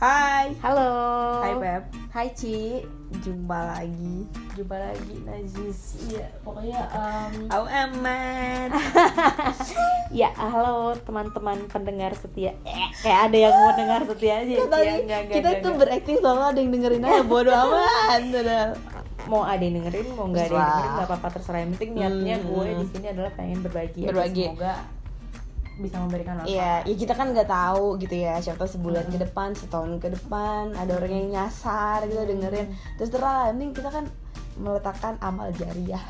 Hai. 0.00 0.56
Halo. 0.64 0.88
Hai 1.44 1.52
Pep. 1.60 1.82
Hai 2.08 2.28
Ci. 2.32 2.80
Jumpa 3.20 3.76
lagi. 3.76 4.24
Jumpa 4.56 4.72
lagi 4.72 5.12
Najis. 5.28 6.00
Iya, 6.08 6.24
pokoknya 6.40 6.88
um, 6.88 7.32
Aku 7.52 7.66
aman. 7.68 8.68
ya 10.08 10.32
halo 10.32 10.96
teman-teman 11.04 11.68
pendengar 11.68 12.16
setia. 12.16 12.56
Eh, 12.64 12.88
kayak 13.04 13.28
ada 13.28 13.36
yang 13.36 13.52
mau 13.52 13.76
dengar 13.76 14.00
setia 14.08 14.40
aja. 14.40 14.54
Kita, 14.56 14.72
Ci. 14.72 14.88
Ya, 14.88 14.94
enggak, 14.96 15.20
enggak, 15.20 15.36
kita 15.36 15.48
enggak, 15.52 15.64
tuh 15.68 15.72
berakting 15.76 16.16
selalu 16.16 16.40
ada 16.40 16.58
yang 16.58 16.70
dengerin 16.72 17.02
aja 17.04 17.20
bodo 17.20 17.52
amat. 17.52 18.20
Mau 19.28 19.44
ada 19.44 19.60
yang 19.60 19.84
dengerin, 19.84 20.16
mau 20.16 20.26
nggak 20.26 20.48
ada 20.48 20.56
yang 20.56 20.64
dengerin 20.64 20.92
nggak 20.96 21.08
apa-apa 21.12 21.28
terserah. 21.28 21.60
Yang 21.60 21.70
penting 21.76 21.90
niatnya 21.92 22.36
Hmm. 22.40 22.48
gue 22.50 22.68
di 22.72 22.86
sini 22.88 23.06
adalah 23.12 23.32
pengen 23.36 23.58
berbagi. 23.60 24.02
Berbagi. 24.08 24.44
Semoga 24.48 24.74
bisa 25.80 25.96
memberikan 25.98 26.38
manfaat. 26.38 26.52
Iya, 26.52 26.72
ya 26.84 26.94
kita 26.94 27.12
kan 27.16 27.32
nggak 27.32 27.48
tahu 27.48 27.96
gitu 27.98 28.14
ya. 28.14 28.36
Siapa 28.38 28.68
sebulan 28.68 29.08
ke 29.08 29.18
depan, 29.18 29.56
setahun 29.56 29.96
ke 29.98 30.12
depan 30.12 30.76
ada 30.76 30.92
orang 30.94 31.12
yang 31.12 31.28
nyasar 31.40 32.04
gitu 32.06 32.20
dengerin. 32.22 32.70
Terus 33.00 33.10
terang, 33.10 33.56
penting 33.56 33.72
kita 33.72 33.90
kan 33.90 34.04
meletakkan 34.60 35.16
amal 35.24 35.48
jariah. 35.56 36.00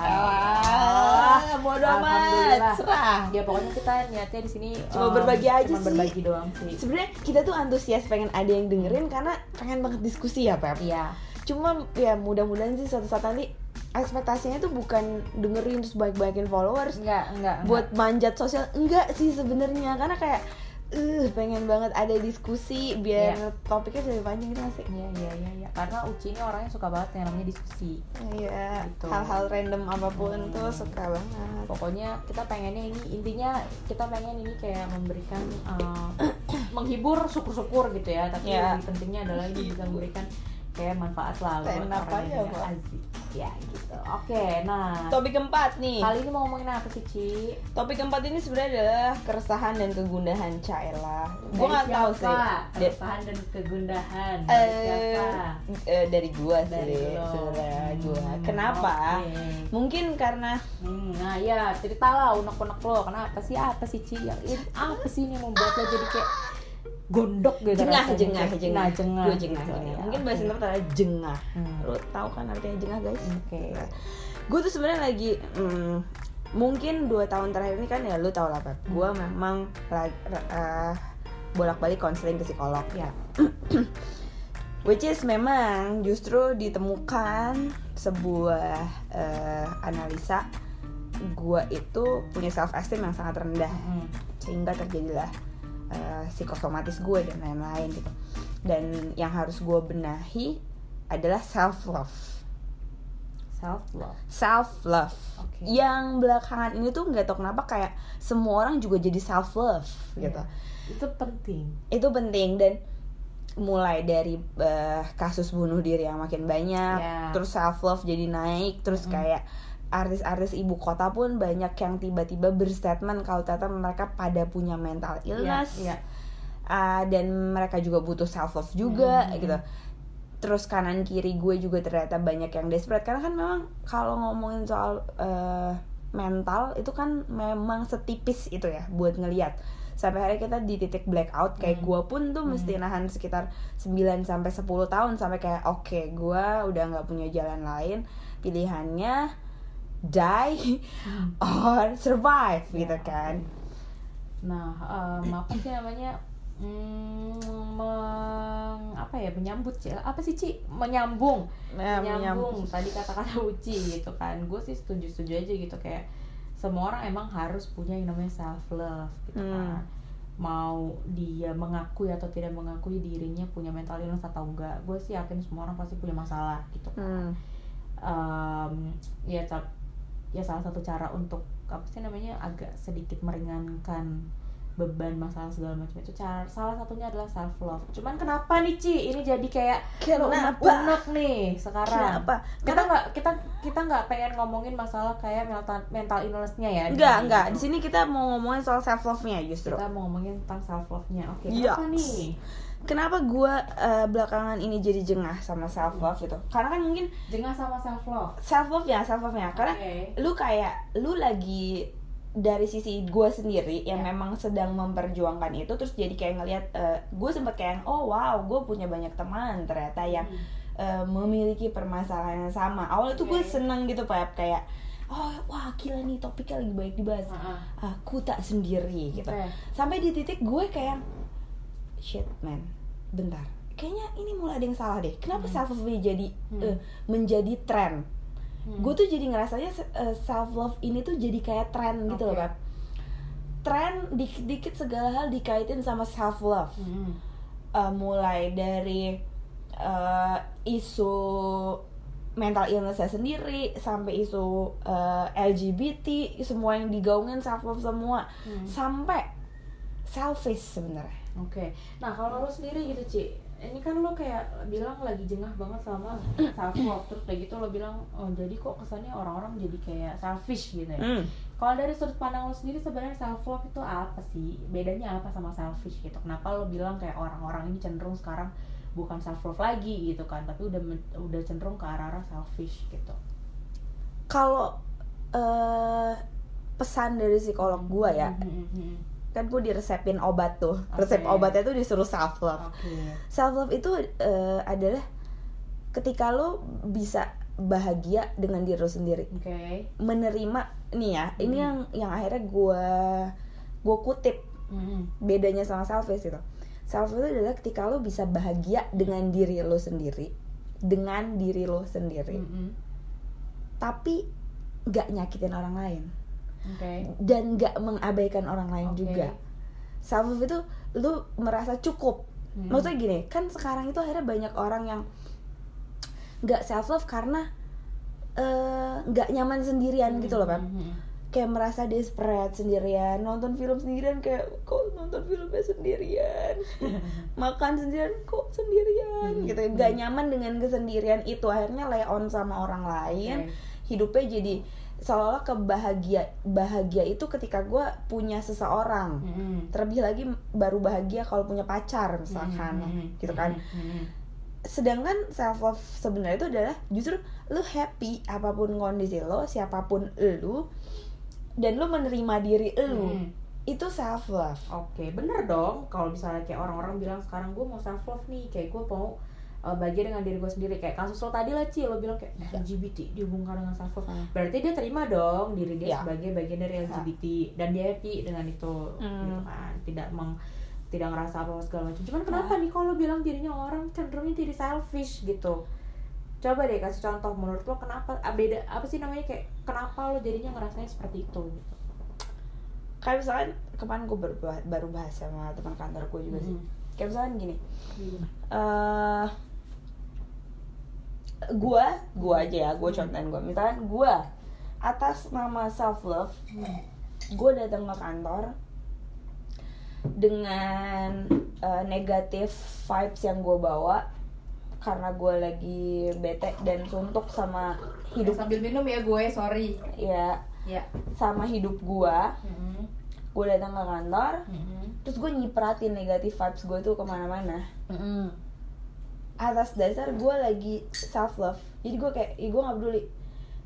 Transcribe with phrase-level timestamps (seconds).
[0.00, 2.76] Ah, bodo amat.
[2.76, 3.20] Serah.
[3.32, 5.86] Ya pokoknya kita niatnya di sini Cuma um, berbagi aja cuma sih.
[5.88, 6.72] berbagi doang sih.
[6.76, 10.76] Sebenarnya kita tuh antusias pengen ada yang dengerin karena pengen banget diskusi ya Pep.
[10.80, 11.12] Iya.
[11.48, 13.48] Cuma ya mudah-mudahan sih suatu saat nanti
[13.92, 15.04] ekspektasinya tuh bukan
[15.34, 17.66] dengerin terus baik-baikin followers Enggak, enggak, enggak.
[17.66, 20.42] buat manjat sosial enggak sih sebenarnya karena kayak
[20.90, 23.54] eh pengen banget ada diskusi biar Iya.
[23.62, 25.68] topiknya lebih panjang gitu sih Iya iya iya iya.
[25.70, 27.92] Karena Uci ini orangnya suka banget yang namanya diskusi.
[28.34, 29.06] iya Gitu.
[29.06, 30.50] hal-hal random apa pun Hmm.
[30.50, 33.54] tuh suka banget Pokoknya kita pengennya ini intinya
[33.86, 36.10] kita pengen ini kayak memberikan uh,
[36.74, 38.26] menghibur syukur-syukur gitu ya.
[38.28, 38.74] Tapi Iya.
[38.74, 40.26] lebih pentingnya adalah ini bisa memberikan
[40.80, 43.02] kayak manfaat lah buat Stand up orang aja, asik.
[43.30, 43.94] Ya gitu.
[44.10, 47.54] Oke, nah topik keempat nih kali ini mau ngomongin apa sih Ci?
[47.70, 52.18] topik keempat ini sebenarnya adalah keresahan dan kegundahan Caela gue nggak tahu siapa?
[52.18, 52.34] sih
[52.80, 54.36] Keresahan dan kegundahan.
[54.42, 55.46] Dari eh siapa?
[55.86, 59.46] eh, dari gua Dari sih sebenarnya gua Hmm, kenapa oke.
[59.70, 65.06] mungkin karena Hmm, nah ya ceritalah unek-unek lo kenapa sih apa sih Ci ini apa
[65.06, 66.28] sih ini membuat lo jadi kayak
[67.10, 69.24] gondok gitu jengah rasanya, jengah nah, jengah.
[69.26, 69.90] gue jengah, gitu, jengah.
[69.90, 71.38] ya, mungkin bahasa Indonesia adalah jengah.
[71.58, 71.78] Hmm.
[71.82, 73.24] lo tahu kan artinya jengah guys?
[73.34, 73.62] Oke.
[74.50, 75.94] gue tuh sebenarnya lagi hmm,
[76.54, 79.18] mungkin dua tahun terakhir ini kan ya lu tau lah Pep gue Hmm.
[79.26, 79.56] memang
[79.90, 80.14] lagi
[81.50, 82.86] bolak balik konseling ke psikolog.
[82.94, 83.10] Ya
[84.86, 90.46] which is memang justru ditemukan sebuah eh, analisa
[91.34, 93.68] gue itu punya self esteem yang sangat rendah.
[93.68, 94.06] Hmm.
[94.40, 95.28] sehingga terjadilah
[95.90, 98.10] uh, psikosomatis gue dan lain-lain gitu.
[98.62, 100.58] Dan yang harus gue benahi
[101.10, 102.12] adalah self love
[103.60, 105.68] self love self love Oke.
[105.68, 109.84] yang belakangan ini tuh nggak tau kenapa kayak semua orang juga jadi self love
[110.16, 110.40] gitu.
[110.88, 111.68] Itu penting.
[111.92, 112.72] Itu penting dan
[113.58, 117.34] mulai dari uh, kasus bunuh diri yang makin banyak Ya.
[117.34, 119.12] terus self love jadi naik terus Mm-mm.
[119.18, 119.42] kayak
[119.90, 125.76] artis-artis ibu kota pun banyak yang tiba-tiba berstatement kalau ternyata mereka pada punya mental illness
[125.76, 125.96] Iya, iya.
[126.70, 129.36] Uh, dan mereka juga butuh self love juga Hmm.
[129.36, 129.58] gitu
[130.40, 135.04] terus kanan kiri gue juga ternyata banyak yang desperate karena kan memang kalau ngomongin soal
[135.18, 135.74] uh,
[136.10, 139.58] mental itu kan memang setipis itu ya buat ngelihat
[139.94, 141.86] sampai hari kita di titik blackout kayak Hmm.
[141.90, 146.84] gue pun tuh mesti nahan sekitar 9 sampai 10 tahun sampai kayak oke gue udah
[146.88, 147.98] nggak punya jalan lain
[148.40, 149.28] pilihannya
[150.00, 150.80] die
[151.38, 153.44] or survive gitu Ya, kan.
[154.40, 154.72] Nah
[155.20, 156.16] em, apa sih namanya?
[156.60, 157.40] Hmm,
[157.72, 159.32] meng, apa ya?
[159.32, 159.92] Menyambut sih.
[159.92, 160.60] Apa sih Ci?
[160.68, 161.48] Menyambung.
[161.72, 162.68] Nah, menyambung.
[162.68, 164.36] tadi kata-kata Uci gitu kan.
[164.44, 165.76] Gue sih setuju setuju aja gitu.
[165.80, 166.04] Kayak
[166.52, 169.52] semua orang emang harus punya yang namanya self love gitu Hmm.
[169.56, 169.80] kan.
[170.36, 175.40] Mau dia mengakui atau tidak mengakui dirinya punya mental illness atau enggak gue sih yakin
[175.40, 177.00] semua orang pasti punya masalah gitu kan.
[177.00, 177.32] Hmm.
[178.00, 178.72] Em,
[179.24, 179.79] ya cap-
[180.30, 184.22] ya salah satu cara untuk apa sih namanya agak sedikit meringankan
[184.72, 189.12] beban masalah segala macam itu cara salah satunya adalah self love cuman kenapa nih Ci
[189.12, 190.30] ini jadi kayak Kenapa?
[190.56, 192.34] unek-unek nih sekarang Kenapa?
[192.64, 193.30] kita nggak kita
[193.60, 197.44] kita nggak pengen ngomongin masalah kayak mental mental illnessnya ya Enggak, enggak.
[197.52, 199.74] Di sini kita mau ngomongin soal self love-nya justru.
[199.74, 201.76] kita mau ngomongin tentang self love nya oke Yes.
[201.76, 202.24] kenapa nih
[202.82, 203.52] Kenapa gue
[204.08, 206.34] belakangan ini jadi jengah sama self love gitu?
[206.48, 209.52] Karena kan mungkin jengah sama self love self love ya, self love-nya.
[209.52, 210.16] Karena Oke.
[210.16, 211.86] lu kayak lu lagi
[212.30, 214.06] dari sisi gue sendiri yang Ya.
[214.06, 216.64] memang sedang memperjuangkan itu terus jadi kayak ngelihat
[217.10, 220.38] gue sempet kayak oh wow gue punya banyak teman ternyata yang Hmm.
[220.78, 223.50] eh, memiliki permasalahan yang sama awalnya tuh gue Oke.
[223.50, 224.62] seneng gitu Pep kayak
[225.06, 227.90] oh wah gila nih topiknya lagi baik dibahas Ah, ah.
[227.90, 229.50] aku tak sendiri gitu Oke.
[229.68, 231.02] sampai di titik gue kayak
[232.00, 232.64] shit man
[233.12, 233.44] bentar
[233.76, 235.54] kayaknya ini mulai ada yang salah deh kenapa Hmm.
[235.54, 236.62] self love jadi Hmm.
[236.62, 236.76] eh,
[237.06, 238.04] menjadi tren
[238.60, 238.76] Hmm.
[238.80, 239.70] gue tuh jadi ngerasanya
[240.14, 242.36] self love ini tuh jadi kayak tren gitu loh.
[242.36, 242.52] Pep
[243.60, 247.12] tren dikit-dikit segala hal dikaitin sama self love Hmm.
[247.72, 249.20] uh, mulai dari
[249.76, 251.12] uh, isu
[252.32, 254.44] mental illness sendiri sampai isu
[254.80, 256.08] uh, LGBT
[256.40, 258.64] semua yang digaungin self love semua Hmm.
[258.64, 259.24] sampai
[260.04, 261.70] selfish sebenarnya Oke,
[262.02, 263.22] nah kalau lo sendiri gitu Ci,
[263.60, 266.18] ini kan lo kayak bilang lagi jengah banget sama
[266.58, 270.74] self love terus kayak gitu lo bilang oh jadi kok kesannya orang-orang jadi kayak selfish
[270.74, 270.98] gitu ya.
[270.98, 271.22] Hmm.
[271.60, 274.56] Kalau dari sudut pandang lo sendiri sebenarnya self love itu apa sih?
[274.72, 276.18] Bedanya apa sama selfish gitu?
[276.18, 278.48] Kenapa lo bilang kayak orang-orang ini cenderung sekarang
[278.96, 280.80] bukan self love lagi gitu kan, tapi udah
[281.14, 283.14] udah cenderung ke arah-arah selfish gitu.
[284.26, 284.80] Kalau
[285.30, 286.14] eh,
[286.80, 288.96] pesan dari psikolog gua ya, Hmm, hmm, hmm.
[289.30, 290.82] Kan gue diresepin obat tuh.
[290.90, 291.06] Oke.
[291.06, 292.70] Resep obatnya tuh disuruh self love.
[292.70, 292.94] Oke.
[293.30, 295.02] Self love itu eh, adalah
[295.94, 299.30] ketika lo bisa bahagia dengan diri lo sendiri.
[299.30, 299.86] Oke.
[300.02, 300.60] Menerima
[300.94, 301.64] nih ya, ini Hmm.
[301.64, 302.84] yang yang akhirnya gua
[303.80, 304.36] gue kutip
[304.70, 306.38] Hmm, bedanya sama selfish gitu.
[306.86, 310.30] Self love itu adalah ketika lo bisa bahagia dengan diri lo sendiri,
[310.78, 312.70] dengan diri lo sendiri, hmm, hmm.
[313.82, 314.30] tapi
[314.86, 316.02] nggak nyakitin orang lain
[316.60, 317.08] Oke.
[317.18, 318.98] dan nggak mengabaikan orang lain Oke.
[319.04, 319.28] juga.
[320.00, 320.58] Self love itu
[321.00, 322.24] lo merasa cukup.
[322.56, 322.68] Hmm.
[322.68, 325.00] Maksudnya gini, kan sekarang itu akhirnya banyak orang yang
[326.44, 327.48] nggak self love karena
[328.36, 330.48] eh, nggak nyaman sendirian gitu loh.
[330.48, 330.94] Hmm, hmm, hmm.
[331.30, 336.58] kayak merasa desperate sendirian nonton film sendirian kayak kok nonton filmnya sendirian
[337.38, 342.64] makan sendirian kok sendirian Hmm, gitu nggak nyaman dengan kesendirian itu akhirnya lay on sama
[342.64, 343.52] orang lain Oke.
[343.92, 344.54] hidupnya jadi
[345.00, 349.60] seolah-olah kebahagia bahagia itu ketika gue punya seseorang Hmm, hmm.
[349.72, 354.04] terlebih lagi baru bahagia kalau punya pacar misalkan Hmm, hmm, gitu kan hmm, hmm.
[354.60, 357.16] sedangkan self love sebenarnya itu adalah justru
[357.48, 360.68] lu happy apa pun kondisi lo siapa pun lu
[361.56, 363.28] dan lu menerima diri lu Hmm.
[363.64, 365.88] itu self love Oke, bener dong.
[365.88, 369.16] Kalau misalnya kayak orang-orang bilang sekarang gue mau self love nih, kayak gue mau
[369.60, 370.74] uh, bahagia dengan diri gue sendiri.
[370.76, 374.06] Kayak kasus lo tadi lah Ci, lo bilang kayak LGBT dihubungkan dengan self love.
[374.06, 374.26] Hmm.
[374.30, 375.98] Berarti dia terima dong diri dia Ya.
[376.00, 377.24] sebagai bagian dari LGBT
[377.54, 379.20] dan dia happy dengan itu, Hmm.
[379.22, 379.72] gitu kan.
[379.82, 380.32] Tidak meng
[380.88, 382.02] tidak ngerasa apa segala macam.
[382.02, 385.62] Cuman kenapa nih kalau lo bilang dirinya orang cenderungnya jadi selfish gitu?
[386.40, 390.18] Coba deh kasih contoh menurut lo kenapa ah, beda apa sih namanya kayak kenapa lo
[390.18, 391.74] jadinya ngerasanya seperti itu gitu.
[392.98, 396.64] kayak misalkan kemarin gue baru, baru bahas sama teman kantor gue juga sih Mm.
[396.92, 397.56] kayak misalkan gini
[398.50, 399.26] eh
[401.48, 401.84] gue
[402.14, 404.12] gue aja ya gue contohin gue misalkan gue
[404.80, 406.36] atas nama self love
[407.32, 408.42] gue datang ke kantor
[410.04, 411.28] dengan
[411.60, 412.52] eh, negatif
[412.88, 414.08] vibes yang gue bawa
[414.80, 415.84] karena gue lagi
[416.16, 417.76] bete dan suntuk sama
[418.16, 420.80] hidup sambil minum ya gue sorry ya ya
[421.12, 422.16] sama hidup gue
[422.48, 422.88] Mm-mm.
[423.30, 424.84] gue datang ke kantor Mm-mm.
[425.04, 427.60] terus gue nyipratin negatif vibes gue tuh ke mana-mana
[427.92, 428.32] Mm-mm.
[429.40, 433.02] Atas dasar gue lagi self love jadi gue kayak ih gue nggak peduli.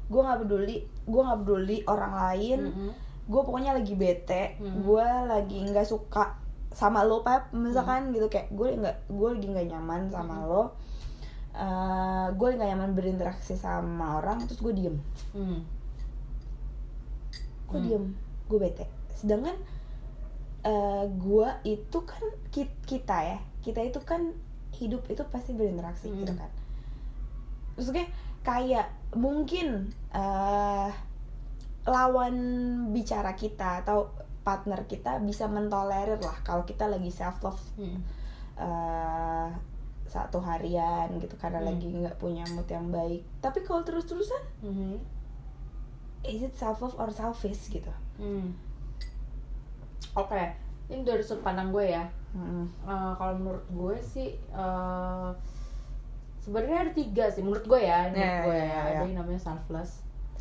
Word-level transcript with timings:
Gue 0.07 0.21
nggak 0.23 0.41
peduli. 0.47 0.77
Gue 1.05 1.21
nggak 1.21 1.41
peduli 1.43 1.77
orang 1.85 2.13
lain. 2.15 2.61
Mm-mm. 2.71 2.91
gue 3.25 3.41
pokoknya 3.41 3.73
lagi 3.75 3.95
bete. 3.97 4.55
Hmm. 4.61 4.85
gue 4.85 5.07
lagi 5.27 5.59
nggak 5.65 5.83
suka 5.83 6.39
sama 6.71 7.03
lo 7.03 7.27
pep. 7.27 7.51
Misalkan 7.51 8.15
gitu 8.15 8.31
kayak 8.31 8.55
gue 8.55 8.79
nggak 8.79 9.11
gue 9.11 9.29
lagi 9.35 9.47
nggak 9.51 9.67
nyaman 9.67 10.01
sama 10.09 10.47
lo. 10.47 10.79
Eh, 11.55 12.27
gue 12.31 12.49
nggak 12.55 12.71
nyaman 12.71 12.95
berinteraksi 12.95 13.59
sama 13.59 14.23
orang 14.23 14.47
terus 14.47 14.63
gue 14.63 14.73
diem. 14.73 14.97
Mm. 15.35 15.61
gue 17.65 17.79
Hmm. 17.81 17.87
diem. 17.89 18.05
Gue 18.47 18.59
bete. 18.63 18.87
Sedangkan 19.11 19.59
eh 20.63 21.05
gue 21.11 21.49
itu 21.67 21.99
kan 22.07 22.23
ki- 22.55 22.79
kita 22.87 23.17
ya. 23.27 23.39
Kita 23.59 23.81
itu 23.83 23.99
kan 24.05 24.37
hidup 24.75 25.07
itu 25.07 25.23
pasti 25.29 25.53
berinteraksi 25.53 26.11
Hmm. 26.11 26.19
gitu 26.21 26.33
kan 26.35 26.51
maksudnya 27.75 28.07
kayak 28.43 28.87
mungkin 29.15 29.91
eh 30.11 30.91
lawan 31.85 32.35
bicara 32.91 33.35
kita 33.35 33.85
atau 33.85 34.09
partner 34.41 34.85
kita 34.85 35.19
bisa 35.21 35.45
mentolerir 35.47 36.21
lah 36.21 36.37
kalau 36.43 36.63
kita 36.63 36.85
lagi 36.85 37.09
self 37.09 37.41
love 37.41 37.61
Mm. 37.77 37.99
eh 38.57 39.49
satu 40.05 40.39
harian 40.39 41.11
gitu 41.19 41.35
karena 41.35 41.59
Hmm. 41.59 41.69
lagi 41.73 41.89
nggak 41.91 42.17
punya 42.17 42.45
mood 42.53 42.69
yang 42.69 42.89
baik 42.89 43.25
tapi 43.41 43.65
kalau 43.65 43.83
terus 43.83 44.05
terusan 44.05 44.39
Mhm. 44.63 45.01
is 46.25 46.41
it 46.41 46.55
self 46.55 46.79
love 46.79 46.95
or 46.95 47.11
selfish 47.11 47.69
gitu 47.69 47.91
Mm. 48.17 48.55
Oke, 50.15 50.39
ini 50.87 51.03
dari 51.03 51.19
sudut 51.19 51.43
pandang 51.43 51.75
gue 51.75 51.91
ya. 51.91 52.07
Mm. 52.35 52.67
Eh, 52.67 53.13
kalau 53.15 53.35
menurut 53.37 53.65
gue 53.69 53.97
sih 54.01 54.29
eh, 54.37 55.31
sebenarnya 56.39 56.79
ada 56.81 56.93
tiga 56.93 57.25
sih 57.27 57.41
menurut 57.41 57.65
gue 57.65 57.81
ya. 57.81 58.07
Menurut 58.07 58.21
Ya, 58.21 58.43
gue 58.43 58.53
ya, 58.53 58.61
ya, 58.61 58.69
ya. 58.69 58.81
ada 58.93 59.03
yang 59.03 59.17
namanya 59.17 59.41
selfless, 59.41 59.91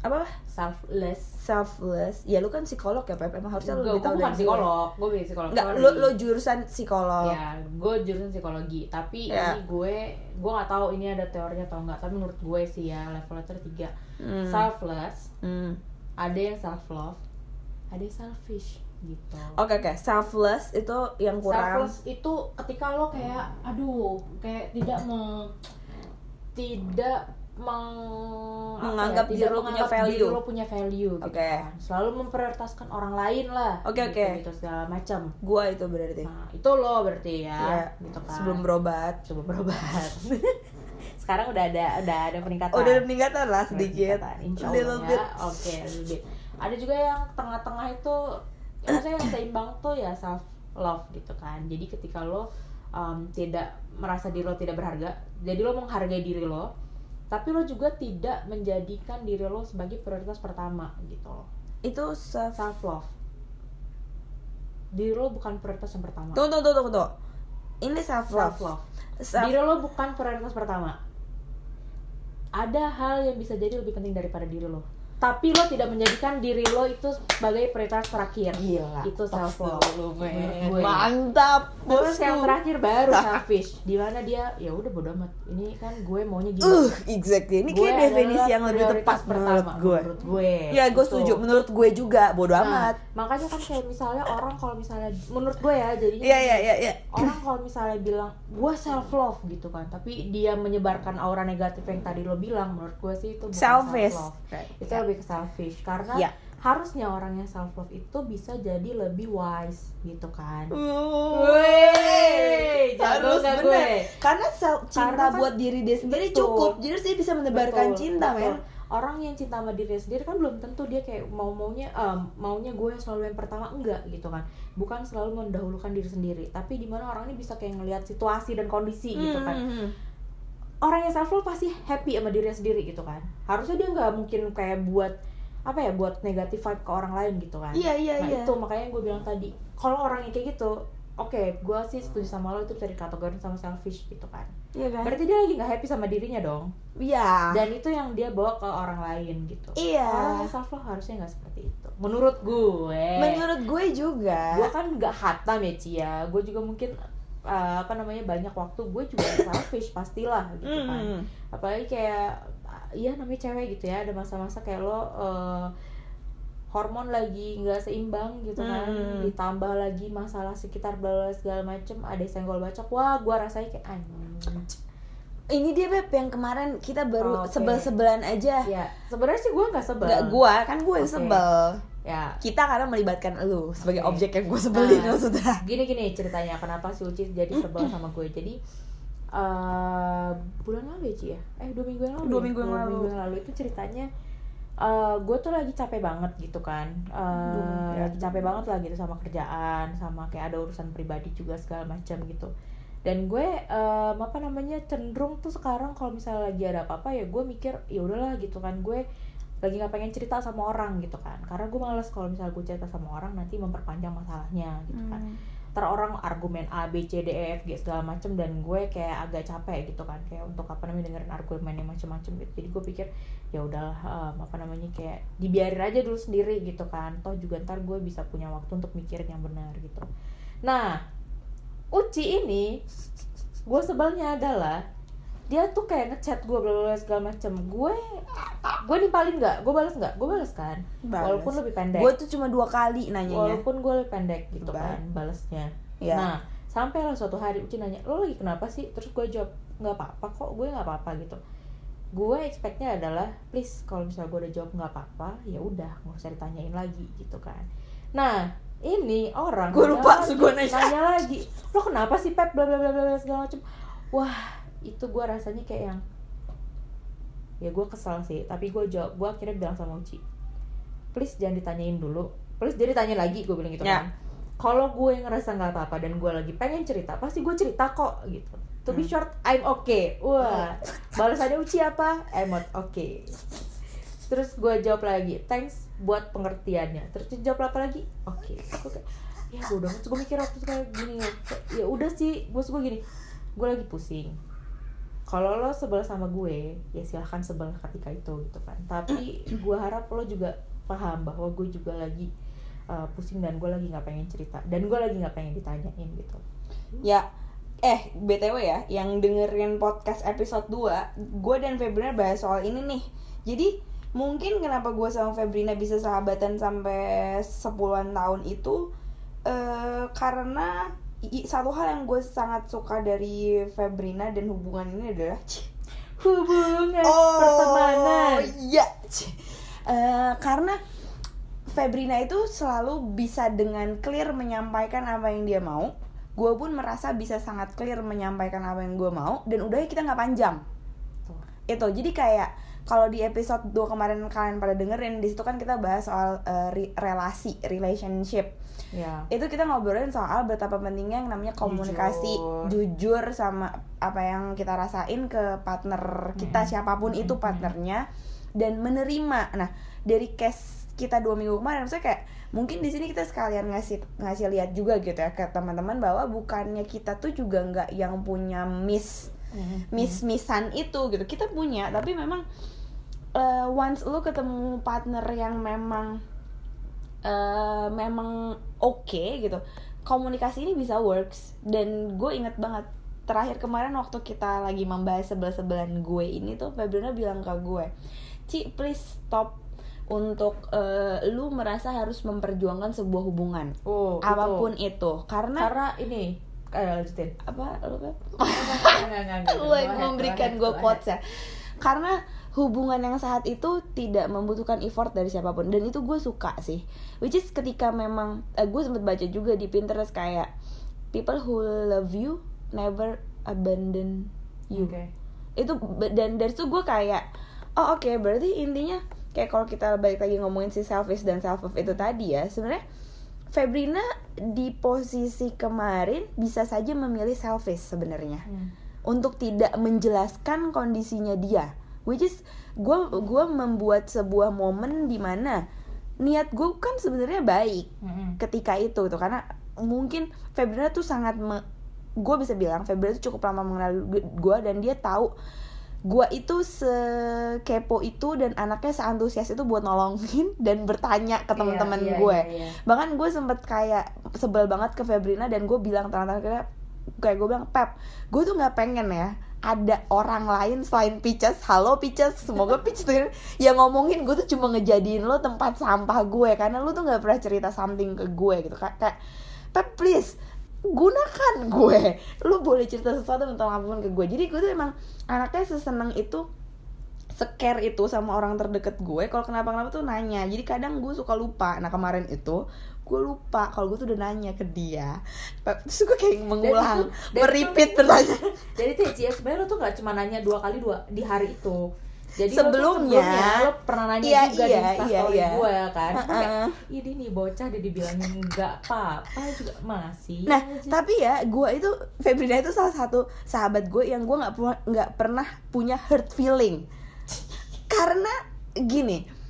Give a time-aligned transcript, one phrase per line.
[0.01, 1.21] apa selfless.
[1.39, 5.07] selfless ya lu kan psikolog ya Pep emang harusnya lu lebih tahu bukan psikolog, gue
[5.07, 5.49] bukan psikolog.
[5.51, 8.81] Nggak, lu lu jurusan psikolog Ya, gue jurusan psikologi.
[8.87, 9.53] Tapi Ya.
[9.53, 9.95] ini gue,
[10.35, 11.99] gue nggak tahu ini ada teorinya atau enggak.
[11.99, 13.87] Tapi menurut gue sih ya levelnya tuh ada tiga.
[14.17, 14.43] Hmm.
[14.45, 15.71] Selfless, Hmm.
[16.15, 17.19] ada yang self love,
[17.87, 19.35] ada yang selfish gitu.
[19.59, 25.51] oke oke selfless itu yang kurang Selfless itu ketika lo kayak aduh kayak tidak meng
[26.53, 27.93] tidak meng
[28.81, 30.29] apa Menganggap ya, diri lo punya diri value.
[30.33, 31.37] lo punya value gitu Oke.
[31.53, 31.69] kan.
[31.77, 33.77] Selalu memprioritaskan orang lain lah.
[33.85, 34.27] Oke, gitu, oke.
[34.41, 35.19] Gitu segala macam.
[35.37, 38.33] gua itu berarti Nah, itu lo berarti ya, ya gitu kan.
[38.33, 40.09] sebelum berobat sebelum berobat.
[41.21, 42.73] Sekarang udah ada udah ada peningkatan.
[42.73, 45.45] udah ada peningkatan lah sedikit Peningkatan, Insya little Allah bit ya.
[45.45, 45.75] Oke,
[46.09, 46.21] bit.
[46.57, 48.15] Ada juga yang tengah-tengah itu,
[48.83, 50.43] ya maksudnya yang seimbang tuh ya self
[50.75, 51.63] love gitu kan.
[51.71, 52.51] Jadi ketika lo
[52.91, 56.75] um, tidak merasa diri lo tidak berharga, jadi lo menghargai diri lo,
[57.31, 61.47] tapi lo juga tidak menjadikan diri lo sebagai prioritas pertama gitu loh.
[61.81, 63.07] itu self Self love.
[64.93, 67.09] diri lo bukan prioritas yang pertama tunggu tunggu tunggu tunggu
[67.81, 68.81] ini self love self love
[69.49, 71.01] diri lo bukan prioritas pertama
[72.53, 76.61] ada hal yang bisa jadi lebih penting daripada diri lo tapi lo tidak menjadikan diri
[76.65, 79.01] lo itu sebagai prioritas terakhir Gila.
[79.03, 79.79] itu self love.
[80.15, 80.81] Gue.
[80.83, 85.95] Mantap, terus yang terakhir baru selfish di mana dia ya udah bodo amat ini kan
[85.97, 87.59] gue maunya gini Uh, exactly.
[87.59, 89.99] Ini Gue kayak definisi yang lebih tepat menurut pertama, gue.
[90.01, 91.09] menurut gue Ya, gue Gitu.
[91.09, 91.33] setuju.
[91.35, 92.95] Menurut gue juga, bodo Nah, amat.
[93.13, 96.93] makanya kan kayak misalnya orang kalau misalnya menurut gue ya jadi Iya, iya, iya, iya.
[97.11, 102.01] orang kalau misalnya bilang gue self love gitu kan tapi dia menyebarkan aura negatif yang
[102.01, 104.13] tadi lo bilang menurut gue sih itu bukan Selfish.
[104.13, 104.69] self love Right.
[104.77, 106.29] itu lebih ke selfish karena Iya.
[106.57, 110.71] harusnya orang yang self love itu bisa jadi lebih wise gitu kan
[112.93, 113.57] jago harus bener.
[113.61, 113.85] gue?
[114.17, 116.39] Karena sel- cinta Karena kan- buat diri dia sendiri Betul.
[116.39, 116.71] cukup.
[116.79, 118.53] Jadi sih bisa menebarkan Betul, cinta, betul.
[118.53, 118.57] men.
[118.85, 122.69] orang yang cinta sama dirinya sendiri kan belum tentu dia kayak mau maunya em, maunya
[122.71, 124.45] gue yang selalu yang pertama enggak gitu kan
[124.75, 128.69] bukan selalu mendahulukan diri sendiri tapi di mana orang ini bisa kayak ngelihat situasi dan
[128.69, 129.87] kondisi gitu kan Hmm.
[130.83, 134.41] Orang yang self love pasti happy sama dirinya sendiri gitu kan harusnya dia nggak mungkin
[134.51, 135.13] kayak buat
[135.63, 138.43] apa ya buat negatif vibe ke orang lain gitu kan Iya, iya, nah iya.
[138.43, 140.83] itu makanya gue bilang tadi kalau orang yang kayak gitu
[141.15, 145.05] oke gue sih setuju sama lo itu bisa dikategorin sama selfish gitu kan Iya kan?
[145.05, 147.53] berarti dia lagi nggak happy sama dirinya dong Iya.
[147.53, 150.03] dan itu yang dia bawa ke orang lain gitu Iya.
[150.03, 154.57] orang yang self love harusnya nggak seperti itu menurut gue Menurut gue juga.
[154.57, 156.91] gue kan nggak hatam ya Cia gue juga mungkin
[157.43, 161.21] uh, apa namanya banyak waktu gue juga selfish pastilah gitu kan Hmm.
[161.49, 162.39] apalagi kayak
[162.91, 165.67] iya namanya cewek gitu ya ada masa-masa kayak lo uh,
[166.69, 169.21] hormon lagi nggak seimbang gitu kan Hmm.
[169.21, 174.33] ditambah lagi masalah sekitar bla segala macem ada senggol bacok wah gue rasanya kayak anjing
[175.43, 177.51] Ini dia beb yang kemarin kita baru Oke.
[177.51, 178.63] sebel-sebelan aja.
[178.63, 181.15] ya sebenarnya sih gue nggak sebel Enggak gua, kan gue yang Oke.
[181.19, 181.59] sebel.
[182.03, 184.09] Ya Kita karena melibatkan lu sebagai Oke.
[184.13, 185.11] objek yang gue sebelin Nah.
[185.11, 185.53] maksudnya.
[185.63, 188.59] gini gini ceritanya kenapa si Uci jadi sebel sama gue jadi
[189.31, 190.29] eh
[190.61, 192.43] bulan lalu ya Ci ya eh dua minggu yang lalu Dua ya?
[192.43, 192.89] minggu yang lalu.
[192.91, 194.05] minggu yang lalu itu ceritanya
[194.75, 198.03] eh gue tuh lagi capek banget gitu kan Eh, Aduh, ya.
[198.03, 202.19] lagi capek banget lah gitu sama kerjaan sama kayak ada urusan pribadi juga segala macam
[202.23, 202.49] gitu
[203.01, 207.43] dan gue em, apa namanya cenderung tuh sekarang kalau misalnya lagi ada apa-apa ya gue
[207.43, 209.03] mikir ya udahlah gitu kan gue
[209.63, 211.39] lagi nggak pengen cerita sama orang gitu kan.
[211.47, 215.23] Karena gue males kalau misalnya gue cerita sama orang nanti memperpanjang masalahnya gitu kan.
[215.23, 215.37] Hmm.
[215.73, 219.25] ntar orang argumen A B C D E F G segala macem dan gue kayak
[219.25, 220.21] agak capek gitu kan.
[220.29, 222.51] Kayak untuk apa namanya dengerin argumen yang macem-macem gitu.
[222.61, 223.05] Jadi gue pikir
[223.49, 227.17] ya udahlah em, apa namanya kayak dibiarin aja dulu sendiri gitu kan.
[227.25, 230.05] Toh juga ntar gue bisa punya waktu untuk mikirin yang benar gitu.
[230.61, 231.09] Nah
[231.93, 232.81] Uci ini
[233.65, 234.81] gue sebelnya adalah
[235.51, 237.51] dia tuh kayak ngechat gue bla segala macem.
[237.67, 237.91] Gue
[238.63, 240.13] gue nimpalin nggak gue balas nggak?
[240.15, 240.77] Gue balas kan?
[241.03, 241.23] Balas.
[241.29, 242.01] walaupun lebih pendek.
[242.01, 243.59] Gue tuh cuma dua kali nanyanya.
[243.59, 245.67] walaupun gue lebih pendek gitu kan balasnya
[246.03, 246.19] Ya.
[246.19, 246.35] nah
[246.67, 248.91] sampai lah suatu hari Uci nanya lo lagi kenapa sih?
[248.91, 251.37] Terus gue jawab nggak apa-apa kok gue nggak apa-apa gitu.
[252.13, 256.31] Gue expectnya adalah please kalau misalnya gue udah jawab nggak apa-apa ya udah nggak usah
[256.31, 257.61] ditanyain lagi gitu kan.
[258.15, 258.51] Nah
[258.83, 260.75] ini orang Gua nanya lupa, lagi, nanya.
[260.75, 261.39] nanya lagi
[261.71, 262.51] lo kenapa sih pep?
[262.51, 263.59] Bla bla bla bla bla segala macem.
[264.11, 265.99] Wah itu gue rasanya kayak yang
[267.57, 270.19] ya gue kesel sih tapi gue jawab gue akhirnya bilang sama Uci
[271.11, 274.03] please jangan ditanyain dulu please jadi tanya lagi gue bilang gitu Ya.
[274.03, 274.11] kan.
[274.53, 278.53] Kalau gue ngerasa nggak apa-apa dan gue lagi pengen cerita pasti gue cerita kok gitu.
[278.83, 279.09] To be Hmm.
[279.09, 280.15] short I'm okay.
[280.19, 280.77] Wah
[281.11, 282.23] balasannya Uci apa?
[282.31, 283.25] I'm not okay.
[284.25, 287.11] Terus gue jawab lagi thanks buat pengertiannya.
[287.11, 288.05] Terus jawab apa lagi?
[288.23, 289.03] Oke kayak,
[289.51, 291.15] ya bodoh amat gue mikir waktu itu kayak gini
[291.73, 292.47] ya udah sih.
[292.47, 292.99] Bos gue gini
[293.53, 294.31] gue lagi pusing
[295.33, 300.05] kalau lo sebel sama gue ya silahkan sebel ketika itu gitu kan tapi gue harap
[300.13, 302.29] lo juga paham bahwa gue juga lagi
[302.85, 306.37] uh, pusing dan gue lagi nggak pengen cerita dan gue lagi nggak pengen ditanyain gitu
[307.01, 307.33] Ya,
[307.81, 313.03] eh BTW ya, yang dengerin podcast episode 2, gue dan Febrina bahas soal ini nih.
[313.43, 313.67] Jadi,
[314.13, 318.93] mungkin kenapa gue sama Febrina bisa sahabatan sampai 10-an tahun itu
[319.43, 320.95] eh karena
[321.45, 325.39] satu hal yang gue sangat suka dari Febrina dan hubungan ini adalah
[326.23, 328.37] hubungan pertemanan.
[328.59, 328.85] iya.
[329.83, 330.79] Eh, karena
[331.73, 335.95] Febrina itu selalu bisa dengan clear menyampaikan apa yang dia mau.
[336.33, 340.17] Gue pun merasa bisa sangat clear menyampaikan apa yang gue mau dan udah kita nggak
[340.17, 340.55] panjang.
[341.23, 341.37] Tuh.
[341.69, 342.49] itu jadi kayak
[342.83, 346.69] kalau di episode 2 kemarin kalian pada dengerin di situ kan kita bahas soal eh,
[346.75, 348.59] re- relasi relationship
[348.93, 352.37] ya itu kita ngobrolin soal betapa pentingnya yang namanya komunikasi
[352.69, 352.69] Jujur.
[352.69, 356.69] jujur, sama apa yang kita rasain ke partner kita Mm-mm.
[356.69, 357.41] siapa pun itu Mm-mm.
[357.41, 358.13] partnernya
[358.53, 359.69] dan menerima nah
[360.05, 362.21] dari case kita dua minggu kemarin maksudnya kayak
[362.53, 366.85] mungkin di sini kita sekalian ngasih ngasih lihat juga gitu ya ke teman-teman bahwa bukannya
[366.85, 369.33] kita tuh juga nggak yang punya miss
[369.89, 372.45] miss missan itu gitu kita punya tapi memang
[373.37, 376.21] uh, once lu ketemu partner yang memang
[377.23, 379.59] uh, memang oke okay, gitu.
[380.03, 381.55] Komunikasi ini bisa works.
[381.63, 382.85] Dan gue inget banget
[383.23, 387.87] terakhir kemarin waktu kita lagi membahas sebelah sebelahan gue ini tuh Febrina bilang ke gue
[388.51, 389.63] Ci please stop
[390.11, 393.71] untuk uh, lu merasa harus memperjuangkan sebuah hubungan.
[393.87, 395.11] Oh, apa pun itu, itu.
[395.31, 396.35] karena karena ini
[396.75, 397.31] eh, lanjutin.
[397.47, 398.15] Apa lu kan
[400.03, 401.17] memberikan gue quotes ya
[401.83, 406.53] karena hubungan yang saat itu tidak membutuhkan effort dari siapa pun dan itu gue suka
[406.61, 406.85] sih
[407.17, 410.53] which is ketika memang uh, gue sempat baca juga di Pinterest kayak
[411.09, 413.17] people who love you never
[413.49, 414.29] abandon
[414.69, 415.09] you okay.
[415.57, 415.73] itu
[416.13, 417.25] dan dari itu gue kayak
[417.73, 419.01] oh oke okay, berarti intinya
[419.33, 422.85] kayak kalau kita balik lagi ngomongin si selfish dan self love itu tadi ya sebenarnya
[423.53, 424.01] Febrina
[424.33, 428.67] di posisi kemarin bisa saja memilih selfish sebenarnya hmm.
[429.09, 432.43] untuk tidak menjelaskan kondisinya dia which is
[432.73, 435.67] gue gue membuat sebuah momen di mana
[436.21, 438.29] niat gue kan sebenarnya baik hmm.
[438.37, 439.45] ketika itu tuh karena
[439.81, 441.37] mungkin Febrina tuh sangat
[442.13, 445.33] gue bisa bilang Februari itu cukup lama mengenal gue dan dia tahu
[446.03, 452.11] gue itu sekepo itu dan anaknya seantusias itu buat nolongin dan bertanya ke teman-teman yeah,
[452.11, 452.71] yeah, gue yeah, yeah.
[452.83, 456.67] bahkan gue sempet kayak sebel banget ke Febrina dan gue bilang kayak
[457.23, 457.95] kayak gue bilang Pep
[458.29, 461.63] gue tuh nggak pengen ya ada orang lain selain Peaches.
[461.63, 462.35] Halo Peaches.
[462.35, 463.31] Semoga Peaches tuh
[463.63, 466.51] yang ngomongin gue tuh cuma ngejadiin lo tempat sampah gue.
[466.59, 468.75] Karena lo tuh nggak pernah cerita something ke gue gitu.
[468.75, 469.15] Kayak
[469.71, 470.35] Pep please
[470.83, 472.19] gunakan gue.
[472.43, 474.25] Lu boleh cerita sesuatu tentang apa pun ke gue.
[474.27, 474.91] Jadi gue tuh emang
[475.31, 476.43] anaknya seseneng itu
[477.33, 479.31] scare itu sama orang terdekat gue.
[479.31, 480.43] Kalau kenapa kenapa tuh nanya.
[480.43, 481.79] Jadi kadang gue suka lupa.
[481.79, 482.67] Nah kemarin itu
[483.13, 485.21] gue lupa kalau gue tuh udah nanya ke dia
[485.61, 490.41] terus gue kayak mengulang meripit pertanyaan jadi tuh ya sebenarnya lu tuh gak cuma nanya
[490.41, 491.93] dua kali dua di hari itu
[492.33, 495.47] jadi sebelumnya, lo, sebelumnya lo pernah nanya iya, juga iya, di instastory iya, iya.
[495.53, 496.67] gue kan uh -uh.
[496.89, 500.89] ini nih bocah dia dibilangin enggak apa-apa juga masih nah aja.
[500.89, 504.53] tapi ya gue itu Febrina itu salah satu sahabat gue yang gue nggak
[504.89, 506.89] nggak pernah punya hurt feeling
[507.93, 508.33] karena
[508.73, 509.42] gini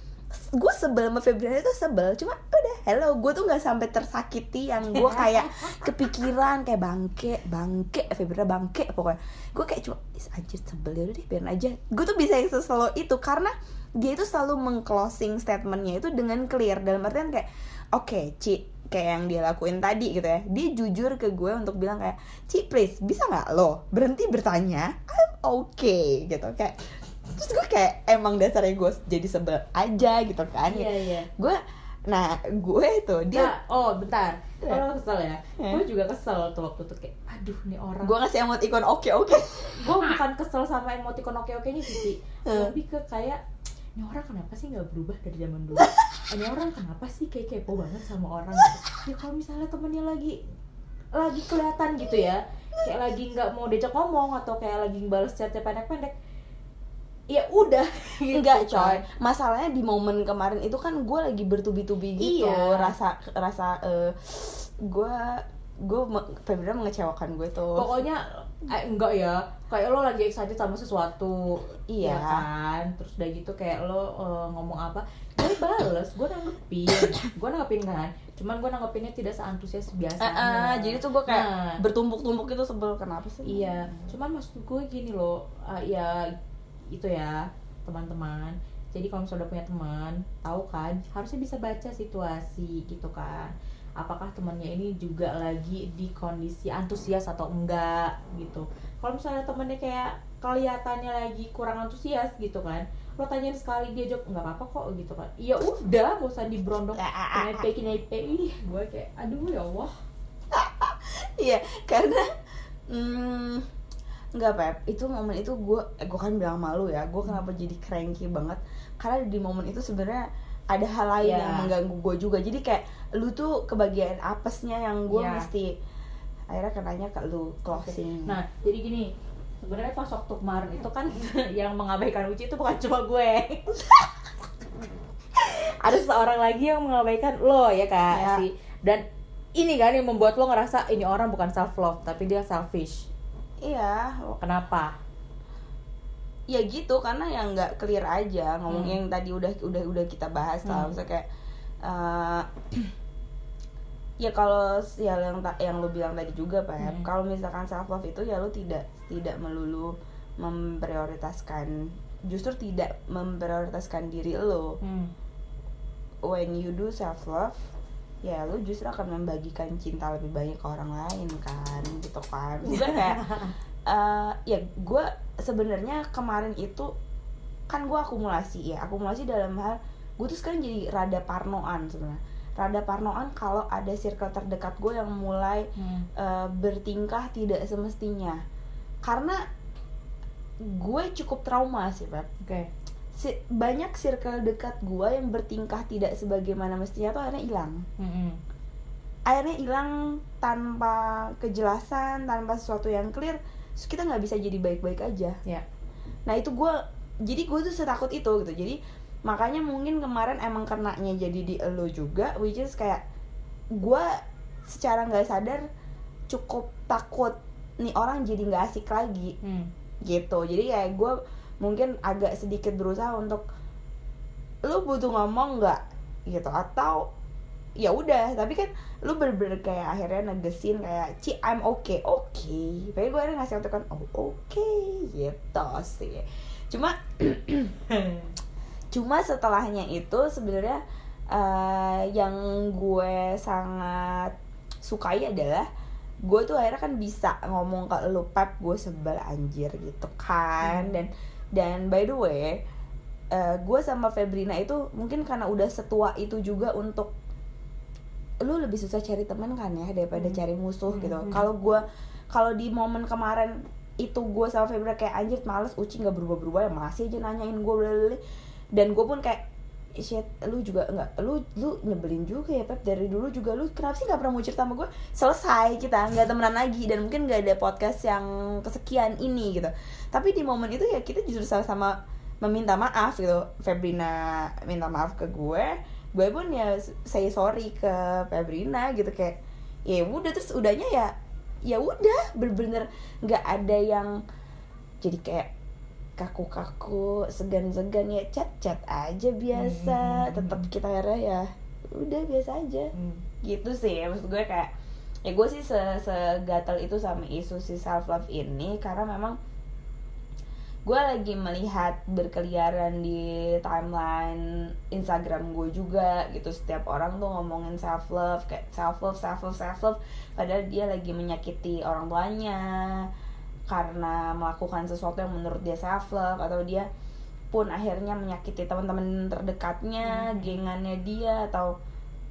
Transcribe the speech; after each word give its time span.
gue 0.54 0.74
sebel 0.78 1.10
sama 1.10 1.20
Febriana 1.20 1.58
itu 1.58 1.74
sebel 1.74 2.14
cuma 2.14 2.38
udah 2.38 2.78
hello 2.86 3.18
gue 3.18 3.32
tuh 3.34 3.44
nggak 3.50 3.58
sampai 3.58 3.90
tersakiti 3.90 4.70
yang 4.70 4.94
gue 4.94 5.12
kayak 5.22 5.50
kepikiran 5.82 6.62
kayak 6.62 6.78
bangke 6.78 7.42
bangke 7.50 8.06
Febriana 8.14 8.46
bangke 8.46 8.94
pokoknya. 8.94 9.20
Gue 9.52 9.66
kayak 9.66 9.82
cuma 9.90 9.98
anjir 10.38 10.60
sebel 10.62 10.94
ya 10.94 11.04
udah 11.10 11.16
deh 11.18 11.26
biarin 11.26 11.50
aja. 11.50 11.70
Gue 11.90 12.06
tuh 12.06 12.16
bisa 12.16 12.38
yang 12.38 12.54
selalu 12.54 12.94
itu 13.02 13.16
karena 13.18 13.50
dia 13.94 14.14
itu 14.14 14.26
selalu 14.26 14.58
mengclosing 14.62 15.42
statementnya 15.42 16.02
itu 16.02 16.10
dengan 16.14 16.46
clear 16.46 16.82
dalam 16.82 17.06
artian 17.06 17.34
kayak 17.34 17.50
oke 17.94 18.10
okay, 18.10 18.26
Ci 18.38 18.70
kayak 18.94 19.10
yang 19.10 19.24
dia 19.26 19.42
lakuin 19.42 19.82
tadi 19.82 20.14
gitu 20.14 20.28
ya. 20.30 20.46
Dia 20.46 20.68
jujur 20.78 21.18
ke 21.18 21.34
gue 21.34 21.52
untuk 21.54 21.82
bilang 21.82 21.98
kayak 21.98 22.22
Ci 22.46 22.70
please 22.70 23.02
bisa 23.02 23.26
nggak 23.26 23.58
lo 23.58 23.90
berhenti 23.90 24.30
bertanya? 24.30 25.02
I'm 25.10 25.32
okay 25.42 26.30
gitu. 26.30 26.54
Kayak 26.54 26.78
terus 27.36 27.50
gue 27.52 27.66
kayak 27.70 28.06
emang 28.08 28.38
dasarnya 28.38 28.74
gue 28.78 28.92
jadi 29.10 29.28
sebel 29.28 29.58
aja 29.74 30.14
gitu 30.24 30.44
kan. 30.50 30.72
Iya 30.74 30.94
iya. 30.94 31.22
Gue 31.38 31.56
nah 32.04 32.36
gue 32.44 32.88
itu 33.00 33.18
dia 33.32 33.48
nah, 33.48 33.56
oh 33.72 33.90
bentar. 33.96 34.36
Kalau 34.60 34.92
yeah. 34.92 34.96
kesel 35.00 35.18
ya? 35.24 35.38
Yeah. 35.56 35.74
gue 35.76 35.84
juga 35.96 36.04
kesel 36.12 36.52
tuh 36.52 36.64
waktu 36.68 36.82
itu 36.88 36.96
kayak 37.00 37.16
aduh 37.28 37.60
nih 37.68 37.80
orang. 37.80 38.06
Gue 38.06 38.18
ngasih 38.20 38.40
emoticon 38.44 38.86
oke 38.86 39.10
oke. 39.14 39.38
Gue 39.88 39.98
bukan 39.98 40.32
kesel 40.36 40.64
sama 40.68 40.96
emoticon 40.96 41.36
oke 41.36 41.52
oke 41.52 41.70
nya 41.72 41.84
sih 41.84 42.20
lebih 42.44 42.92
ke 42.92 43.00
kayak 43.08 43.44
ini 43.94 44.02
orang 44.10 44.26
kenapa 44.26 44.58
sih 44.58 44.74
nggak 44.74 44.90
berubah 44.90 45.14
dari 45.22 45.38
zaman 45.38 45.70
dulu? 45.70 45.78
Ini 46.34 46.50
orang 46.50 46.74
kenapa 46.74 47.06
sih 47.06 47.30
kayak 47.30 47.46
kepo 47.46 47.78
banget 47.78 48.02
sama 48.02 48.42
orang 48.42 48.58
gitu? 48.58 49.14
ya 49.14 49.16
kalau 49.20 49.38
misalnya 49.38 49.68
temennya 49.70 50.02
lagi 50.02 50.42
lagi 51.14 51.42
kelihatan 51.46 51.90
gitu 52.02 52.18
ya 52.18 52.42
kayak 52.74 53.00
lagi 53.06 53.24
nggak 53.38 53.54
mau 53.54 53.70
diajak 53.70 53.94
ngomong 53.94 54.34
atau 54.42 54.58
kayak 54.58 54.90
lagi 54.90 55.06
balas 55.06 55.38
chat 55.38 55.54
pendek-pendek 55.54 56.18
ya 57.24 57.48
udah 57.50 57.88
gitu 58.20 58.44
enggak 58.44 58.68
coy. 58.68 58.98
Masalahnya 59.24 59.72
di 59.72 59.82
momen 59.84 60.28
kemarin 60.28 60.60
itu 60.60 60.76
kan 60.76 61.08
gue 61.08 61.20
lagi 61.20 61.44
bertubi-tubi 61.48 62.20
gitu. 62.20 62.48
Iya. 62.48 62.76
rasa 62.76 63.20
rasa 63.32 63.80
uh, 63.80 64.12
gue 64.80 65.16
gue 65.74 66.02
Febra 66.46 66.76
mengecewakan 66.76 67.40
gue 67.40 67.50
tuh. 67.50 67.76
Pokoknya 67.80 68.28
eh, 68.70 68.86
enggak 68.86 69.12
ya. 69.18 69.42
Kayak 69.72 69.90
lo 69.90 70.06
lagi 70.06 70.30
excited 70.30 70.54
sama 70.54 70.78
sesuatu. 70.78 71.58
Iya. 71.90 72.14
Ya 72.14 72.18
kan? 72.20 72.84
Terus 73.00 73.12
udah 73.18 73.30
gitu 73.32 73.52
kayak 73.58 73.88
lo 73.88 74.14
uh, 74.20 74.48
ngomong 74.54 74.80
apa. 74.92 75.02
Gue 75.40 75.50
bales 75.58 76.12
gue 76.14 76.28
nanggepin. 76.30 77.10
Gue 77.42 77.50
nanggepin 77.50 77.82
kan? 77.88 78.12
Cuman 78.38 78.62
gue 78.62 78.70
nanggepinnya 78.70 79.12
tidak 79.16 79.34
seantusias 79.34 79.94
biasa 79.98 80.22
uh, 80.22 80.30
uh, 80.30 80.74
jadi 80.82 80.98
tuh 80.98 81.10
gue 81.14 81.24
kayak 81.26 81.46
nah, 81.46 81.74
bertumpuk-tumpuk 81.82 82.54
itu 82.54 82.64
sebel. 82.68 82.94
Kenapa 83.00 83.28
sih? 83.32 83.64
Iya. 83.64 83.90
Cuman 84.12 84.38
maksud 84.38 84.62
gue 84.62 84.82
gini 84.92 85.16
loh 85.16 85.50
uh, 85.66 85.82
ya 85.82 86.30
itu 87.00 87.08
ya 87.10 87.50
teman-teman. 87.88 88.54
Jadi 88.94 89.10
kalau 89.10 89.26
misalnya 89.26 89.42
udah 89.44 89.50
punya 89.50 89.66
teman 89.66 90.14
tahu 90.46 90.62
kan 90.70 90.94
harusnya 91.18 91.40
bisa 91.42 91.56
baca 91.58 91.90
situasi 91.90 92.86
gitu 92.86 93.10
kan. 93.10 93.50
Apakah 93.94 94.34
temannya 94.34 94.74
ini 94.74 94.98
juga 94.98 95.34
lagi 95.34 95.94
di 95.94 96.10
kondisi 96.14 96.70
antusias 96.70 97.30
atau 97.30 97.50
enggak 97.50 98.18
gitu. 98.38 98.66
Kalau 99.02 99.18
misalnya 99.18 99.46
temennya 99.46 99.78
kayak 99.82 100.12
kelihatannya 100.42 101.12
lagi 101.12 101.46
kurang 101.56 101.88
antusias 101.88 102.36
gitu 102.36 102.60
kan 102.60 102.84
lo 103.14 103.30
tanyain 103.30 103.54
sekali 103.54 103.94
dia 103.94 104.10
jawab 104.10 104.26
nggak 104.26 104.44
apa-apa 104.44 104.66
kok 104.74 104.86
gitu 104.98 105.14
kan. 105.14 105.30
Iya 105.38 105.56
udah 105.62 106.18
gak 106.18 106.30
usah 106.34 106.50
diberondong 106.50 106.98
kinepe 107.38 107.70
kinepe 107.78 108.18
ih 108.18 108.50
gue 108.50 108.84
kayak 108.90 109.10
aduh 109.14 109.46
ya 109.50 109.62
allah. 109.62 109.92
Iya 111.34 111.58
karena 111.90 112.24
hmm, 112.90 113.58
Enggak 114.34 114.54
Pep, 114.58 114.76
itu 114.90 115.06
momen 115.06 115.38
itu 115.38 115.54
gue 115.54 115.82
eh, 116.02 116.10
gue 116.10 116.20
kan 116.20 116.34
bilang 116.36 116.58
malu 116.58 116.90
ya, 116.90 117.06
gue 117.06 117.22
kenapa 117.22 117.54
jadi 117.54 117.78
cranky 117.78 118.26
banget 118.28 118.58
karena 118.98 119.30
di 119.30 119.38
momen 119.38 119.70
itu 119.70 119.78
sebenarnya 119.78 120.28
ada 120.66 120.88
hal 120.88 121.08
lain 121.20 121.38
yeah. 121.38 121.42
yang 121.46 121.54
mengganggu 121.66 121.96
gue 122.02 122.16
juga. 122.18 122.38
Jadi 122.42 122.60
kayak 122.66 122.84
lu 123.14 123.30
tuh 123.32 123.70
kebagian 123.70 124.18
apesnya 124.18 124.82
yang 124.82 125.06
gue 125.06 125.22
yeah. 125.22 125.38
mesti 125.38 125.78
akhirnya 126.50 126.72
kenanya 126.74 127.08
ke 127.14 127.22
lu 127.30 127.54
closing. 127.62 128.26
Nah, 128.26 128.42
jadi 128.66 128.78
gini, 128.82 129.04
sebenarnya 129.62 129.94
pas 129.94 130.10
waktu 130.10 130.34
kemarin 130.34 130.72
itu 130.74 130.90
kan 130.90 131.06
yang 131.60 131.78
mengabaikan 131.78 132.28
Uci 132.34 132.50
itu 132.50 132.56
bukan 132.58 132.76
cuma 132.82 133.06
gue. 133.06 133.32
ada 135.84 136.00
seorang 136.00 136.40
lagi 136.40 136.72
yang 136.72 136.80
mengabaikan 136.80 137.44
lo 137.44 137.68
ya 137.68 137.86
kak 137.92 138.18
yeah. 138.18 138.38
si 138.40 138.56
dan 138.80 139.04
ini 139.54 139.76
kan 139.76 139.92
yang 139.92 140.08
membuat 140.08 140.40
lo 140.40 140.48
ngerasa 140.48 140.88
ini 140.90 141.04
orang 141.04 141.28
bukan 141.28 141.52
self 141.52 141.76
love 141.76 142.00
tapi 142.08 142.24
dia 142.26 142.40
selfish 142.40 143.12
Iya. 143.64 144.20
Kenapa? 144.38 145.00
ya 146.44 146.60
gitu 146.60 147.00
karena 147.00 147.24
yang 147.32 147.56
nggak 147.56 147.80
clear 147.80 148.04
aja 148.04 148.60
ngomong 148.60 148.84
Hmm. 148.84 148.92
yang 148.92 149.04
tadi 149.08 149.32
udah 149.32 149.48
udah 149.64 149.80
udah 149.88 150.06
kita 150.12 150.28
bahas 150.28 150.60
lah 150.68 150.84
Hmm. 150.84 150.92
maksudnya 150.92 151.08
kayak 151.08 151.28
eh, 151.80 152.42
ya 154.28 154.32
kalau 154.36 154.76
ya 155.00 155.16
yang 155.18 155.40
yang 155.58 155.80
lu 155.80 155.88
bilang 155.88 156.12
tadi 156.12 156.36
juga 156.36 156.60
pak 156.68 156.76
Hmm. 156.76 157.00
kalau 157.00 157.24
misalkan 157.24 157.64
self 157.64 157.88
love 157.88 158.04
itu 158.04 158.28
ya 158.28 158.44
lu 158.44 158.52
tidak 158.52 158.84
tidak 159.08 159.40
melulu 159.40 159.96
memprioritaskan 160.36 161.88
justru 162.24 162.52
tidak 162.60 163.00
memprioritaskan 163.08 164.12
diri 164.12 164.36
lo 164.36 164.84
Hmm. 164.84 165.08
when 166.20 166.52
you 166.52 166.76
do 166.76 166.92
self 166.92 167.24
love 167.24 167.56
ya 168.24 168.48
lu 168.48 168.64
justru 168.64 168.88
akan 168.88 169.20
membagikan 169.20 169.68
cinta 169.76 170.08
lebih 170.16 170.32
banyak 170.32 170.56
ke 170.56 170.64
orang 170.64 170.96
lain 170.96 171.28
kan 171.44 171.84
gitu 172.00 172.24
kan 172.24 172.58
juga 172.64 172.88
kayak 172.88 173.18
eh, 173.94 174.32
ya 174.48 174.58
gue 174.80 175.04
sebenarnya 175.38 176.08
kemarin 176.10 176.56
itu 176.56 176.96
kan 177.68 177.84
gue 177.84 178.00
akumulasi 178.00 178.72
ya 178.72 178.88
akumulasi 178.88 179.28
dalam 179.28 179.60
hal 179.60 179.76
gue 180.16 180.26
tuh 180.26 180.40
sekarang 180.40 180.64
jadi 180.64 180.88
rada 180.88 181.20
parnoan 181.20 181.92
sebenarnya 181.92 182.24
rada 182.54 182.80
parnoan 182.82 183.28
kalau 183.36 183.68
ada 183.68 183.92
circle 183.92 184.30
terdekat 184.30 184.78
gue 184.80 184.94
yang 184.96 185.12
mulai 185.12 185.68
Hmm. 185.76 186.08
eh, 186.16 186.48
bertingkah 186.48 187.28
tidak 187.36 187.60
semestinya 187.68 188.40
karena 189.04 189.36
gue 190.60 191.04
cukup 191.18 191.44
trauma 191.44 191.92
sih 191.92 192.08
Pep 192.08 192.30
Oke. 192.46 192.72
Si- 193.14 193.38
banyak 193.46 193.94
circle 193.94 194.42
dekat 194.42 194.82
gue 194.82 195.08
yang 195.08 195.30
bertingkah 195.30 195.86
tidak 195.86 196.14
sebagaimana 196.14 196.74
mestinya 196.74 197.12
tuh 197.12 197.22
akhirnya 197.22 197.44
hilang 197.44 197.72
Hmm. 197.96 198.34
akhirnya 199.24 199.56
hilang 199.56 199.90
tanpa 200.38 200.96
kejelasan 201.38 202.26
tanpa 202.26 202.58
sesuatu 202.58 202.88
yang 202.88 203.10
clear 203.10 203.38
terus 203.70 203.86
kita 203.86 204.04
nggak 204.04 204.20
bisa 204.20 204.36
jadi 204.36 204.58
baik-baik 204.58 205.00
aja 205.00 205.38
Ya. 205.44 205.62
nah 206.24 206.34
itu 206.34 206.50
gue 206.50 206.74
jadi 207.20 207.42
gue 207.44 207.60
tuh 207.62 207.72
setakut 207.72 208.10
itu 208.10 208.28
gitu 208.42 208.52
jadi 208.52 208.82
makanya 209.22 209.62
mungkin 209.62 209.98
kemarin 209.98 210.38
emang 210.38 210.66
kenanya 210.66 211.14
jadi 211.16 211.40
di 211.40 211.56
elo 211.58 211.88
juga 211.88 212.36
which 212.36 212.58
is 212.58 212.74
kayak 212.74 213.06
gue 213.70 214.04
secara 214.64 215.06
nggak 215.06 215.24
sadar 215.24 215.70
cukup 216.26 216.68
takut 216.84 217.38
nih 217.76 217.94
orang 217.94 218.22
jadi 218.24 218.42
nggak 218.44 218.64
asik 218.68 218.88
lagi 218.88 219.38
Hmm. 219.40 219.70
gitu 220.02 220.44
jadi 220.44 220.64
kayak 220.68 220.92
gue 220.94 221.14
mungkin 221.62 221.98
agak 222.02 222.38
sedikit 222.38 222.74
berusaha 222.74 223.14
untuk 223.18 223.50
lu 224.64 224.80
butuh 224.88 225.12
ngomong 225.12 225.60
nggak 225.60 225.82
gitu 226.26 226.48
atau 226.48 227.12
ya 227.76 227.92
udah. 227.92 228.38
Tapi 228.38 228.54
kan 228.56 228.70
lu 229.04 229.18
bener-bener 229.20 229.60
kayak 229.60 229.98
akhirnya 229.98 230.34
negesin 230.34 230.80
kayak 230.80 231.20
ci 231.20 231.36
I'm 231.44 231.66
okay. 231.66 232.00
Oke 232.06 232.94
tapi 232.94 233.10
gue 233.10 233.20
akhirnya 233.20 233.44
ngasih 233.44 233.66
kan 233.68 233.84
oh 233.92 234.06
oke 234.14 234.70
gitu 235.12 235.68
sih. 235.84 236.24
Cuma 236.72 236.96
cuma 238.94 239.18
setelahnya 239.26 239.90
itu 239.90 240.20
sebenarnya 240.30 240.80
eh, 241.28 242.02
yang 242.14 242.34
gue 242.72 243.36
sangat 243.42 244.38
sukai 244.84 245.26
adalah 245.28 245.66
gue 246.24 246.40
tuh 246.48 246.56
akhirnya 246.56 246.80
kan 246.80 246.96
bisa 246.96 247.36
ngomong 247.44 247.92
ke 247.92 248.08
lu 248.08 248.24
pep 248.32 248.56
gue 248.64 248.80
sebel 248.80 249.20
anjir 249.20 249.74
gitu 249.76 250.08
kan. 250.16 250.88
Hmm. 250.88 250.94
dan 250.96 251.06
dan 251.54 251.88
by 251.88 252.10
the 252.10 252.18
way 252.18 252.66
eh, 253.30 253.56
gue 253.62 253.80
sama 253.86 254.10
Febrina 254.10 254.58
itu 254.58 254.90
mungkin 254.98 255.22
karena 255.22 255.46
udah 255.46 255.70
setua 255.70 256.18
itu 256.18 256.42
juga 256.42 256.74
untuk 256.74 257.14
lu 258.42 258.60
lebih 258.60 258.76
susah 258.76 259.00
cari 259.00 259.24
teman 259.24 259.54
kan 259.56 259.72
ya 259.72 259.94
daripada 259.94 260.28
Hmm. 260.28 260.36
cari 260.36 260.54
musuh 260.58 260.98
Hmm, 260.98 261.02
gitu 261.06 261.16
hmm. 261.16 261.32
kalau 261.32 261.54
gue 261.56 261.80
kalau 262.28 262.52
di 262.58 262.74
momen 262.74 263.06
kemarin 263.06 263.62
itu 264.02 264.18
gue 264.18 264.48
sama 264.50 264.66
Febrina 264.66 264.98
kayak 264.98 265.14
anjir 265.14 265.40
males 265.46 265.78
Uci 265.78 266.02
nggak 266.02 266.18
berubah-berubah 266.18 266.66
ya 266.66 266.72
masih 266.74 267.14
aja 267.14 267.22
nanyain 267.22 267.62
gue 267.62 268.18
dan 268.74 268.98
gue 268.98 269.06
pun 269.06 269.22
kayak 269.22 269.53
shit 269.94 270.26
lu 270.50 270.66
juga 270.66 270.90
nggak 270.90 271.22
lu 271.22 271.46
lu 271.54 271.78
nyebelin 271.86 272.26
juga 272.26 272.50
ya 272.50 272.66
Pep. 272.66 272.82
Dari 272.82 273.06
dulu 273.06 273.30
juga 273.30 273.54
lu 273.54 273.70
kenapa 273.70 273.94
sih 273.94 274.10
nggak 274.10 274.18
pernah 274.18 274.34
mau 274.34 274.42
cerita 274.42 274.66
sama 274.66 274.74
gue 274.74 274.90
selesai 275.14 275.78
kita 275.78 276.00
nggak 276.18 276.26
temenan 276.26 276.56
lagi. 276.58 276.84
Dan 276.90 277.06
mungkin 277.06 277.30
nggak 277.30 277.46
ada 277.46 277.54
podcast 277.62 278.02
yang 278.06 278.26
kesekian 278.66 279.22
ini 279.22 279.62
gitu. 279.62 279.70
Tapi 280.10 280.34
di 280.34 280.42
momen 280.42 280.74
itu 280.74 280.86
ya 280.90 281.06
kita 281.06 281.22
justru 281.30 281.46
sama-sama 281.46 282.02
meminta 282.42 282.74
maaf 282.74 283.22
gitu. 283.22 283.46
Febrina 283.62 284.50
minta 284.66 284.90
maaf 284.90 285.14
ke 285.14 285.30
gue. 285.30 285.66
Gue 286.14 286.28
pun 286.34 286.50
ya 286.50 286.78
say 287.06 287.30
sorry 287.30 287.70
ke 287.78 287.94
Febrina 288.34 288.90
gitu. 288.98 289.14
Kayak 289.14 289.46
ya 289.86 290.02
udah 290.10 290.32
terus 290.34 290.58
udahnya 290.58 290.90
ya 290.90 291.08
ya 291.62 291.78
udah. 291.78 292.34
Bener-bener 292.34 292.90
nggak 293.22 293.44
ada 293.46 293.78
yang 293.78 294.08
jadi 295.04 295.20
kayak 295.22 295.50
kaku-kaku 296.14 297.26
segan-segan 297.30 298.10
ya 298.10 298.24
chat-chat 298.30 298.80
aja 298.86 299.30
biasa. 299.34 300.30
Hmm. 300.30 300.34
tetap 300.38 300.60
kita 300.70 300.88
akhirnya 300.90 301.20
ya 301.20 301.42
udah 301.94 302.22
biasa 302.30 302.52
aja. 302.66 302.86
Hmm. 302.94 303.16
gitu 303.44 303.76
sih 303.76 304.08
maksud 304.08 304.32
gue 304.32 304.44
kayak 304.48 304.72
ya 305.24 305.32
gue 305.32 305.48
sih 305.48 305.64
se 305.64 305.80
segatel 306.04 306.80
itu 306.84 306.96
sama 307.00 307.24
isu 307.28 307.60
si 307.60 307.76
self 307.80 308.08
love 308.12 308.28
ini 308.28 308.80
karena 308.80 309.04
memang 309.08 309.36
gue 310.84 311.00
lagi 311.00 311.32
melihat 311.32 311.96
berkeliaran 312.12 313.00
di 313.00 313.56
timeline 313.64 314.76
Instagram 314.92 315.56
gue 315.56 315.72
juga 315.72 316.28
gitu. 316.36 316.52
Setiap 316.52 316.84
orang 316.92 317.24
tuh 317.24 317.32
ngomongin 317.32 317.80
self 317.80 318.12
love 318.12 318.44
kayak 318.52 318.68
self 318.68 319.00
love 319.00 319.16
self 319.16 319.40
love 319.48 319.56
self 319.56 319.80
love 319.80 320.00
padahal 320.36 320.68
dia 320.68 320.84
lagi 320.84 321.16
menyakiti 321.16 321.80
orang 321.88 322.12
tuanya 322.12 322.60
karena 323.64 324.32
melakukan 324.32 324.84
sesuatu 324.84 325.18
yang 325.18 325.32
menurut 325.32 325.60
dia 325.60 325.74
self 325.74 326.10
love 326.10 326.38
atau 326.38 326.62
dia 326.62 326.88
pun 327.48 327.68
akhirnya 327.68 328.12
menyakiti 328.14 328.64
teman-teman 328.64 329.28
terdekatnya, 329.28 330.32
Hmm. 330.32 330.40
gengannya 330.40 330.98
dia 331.00 331.46
atau 331.48 331.78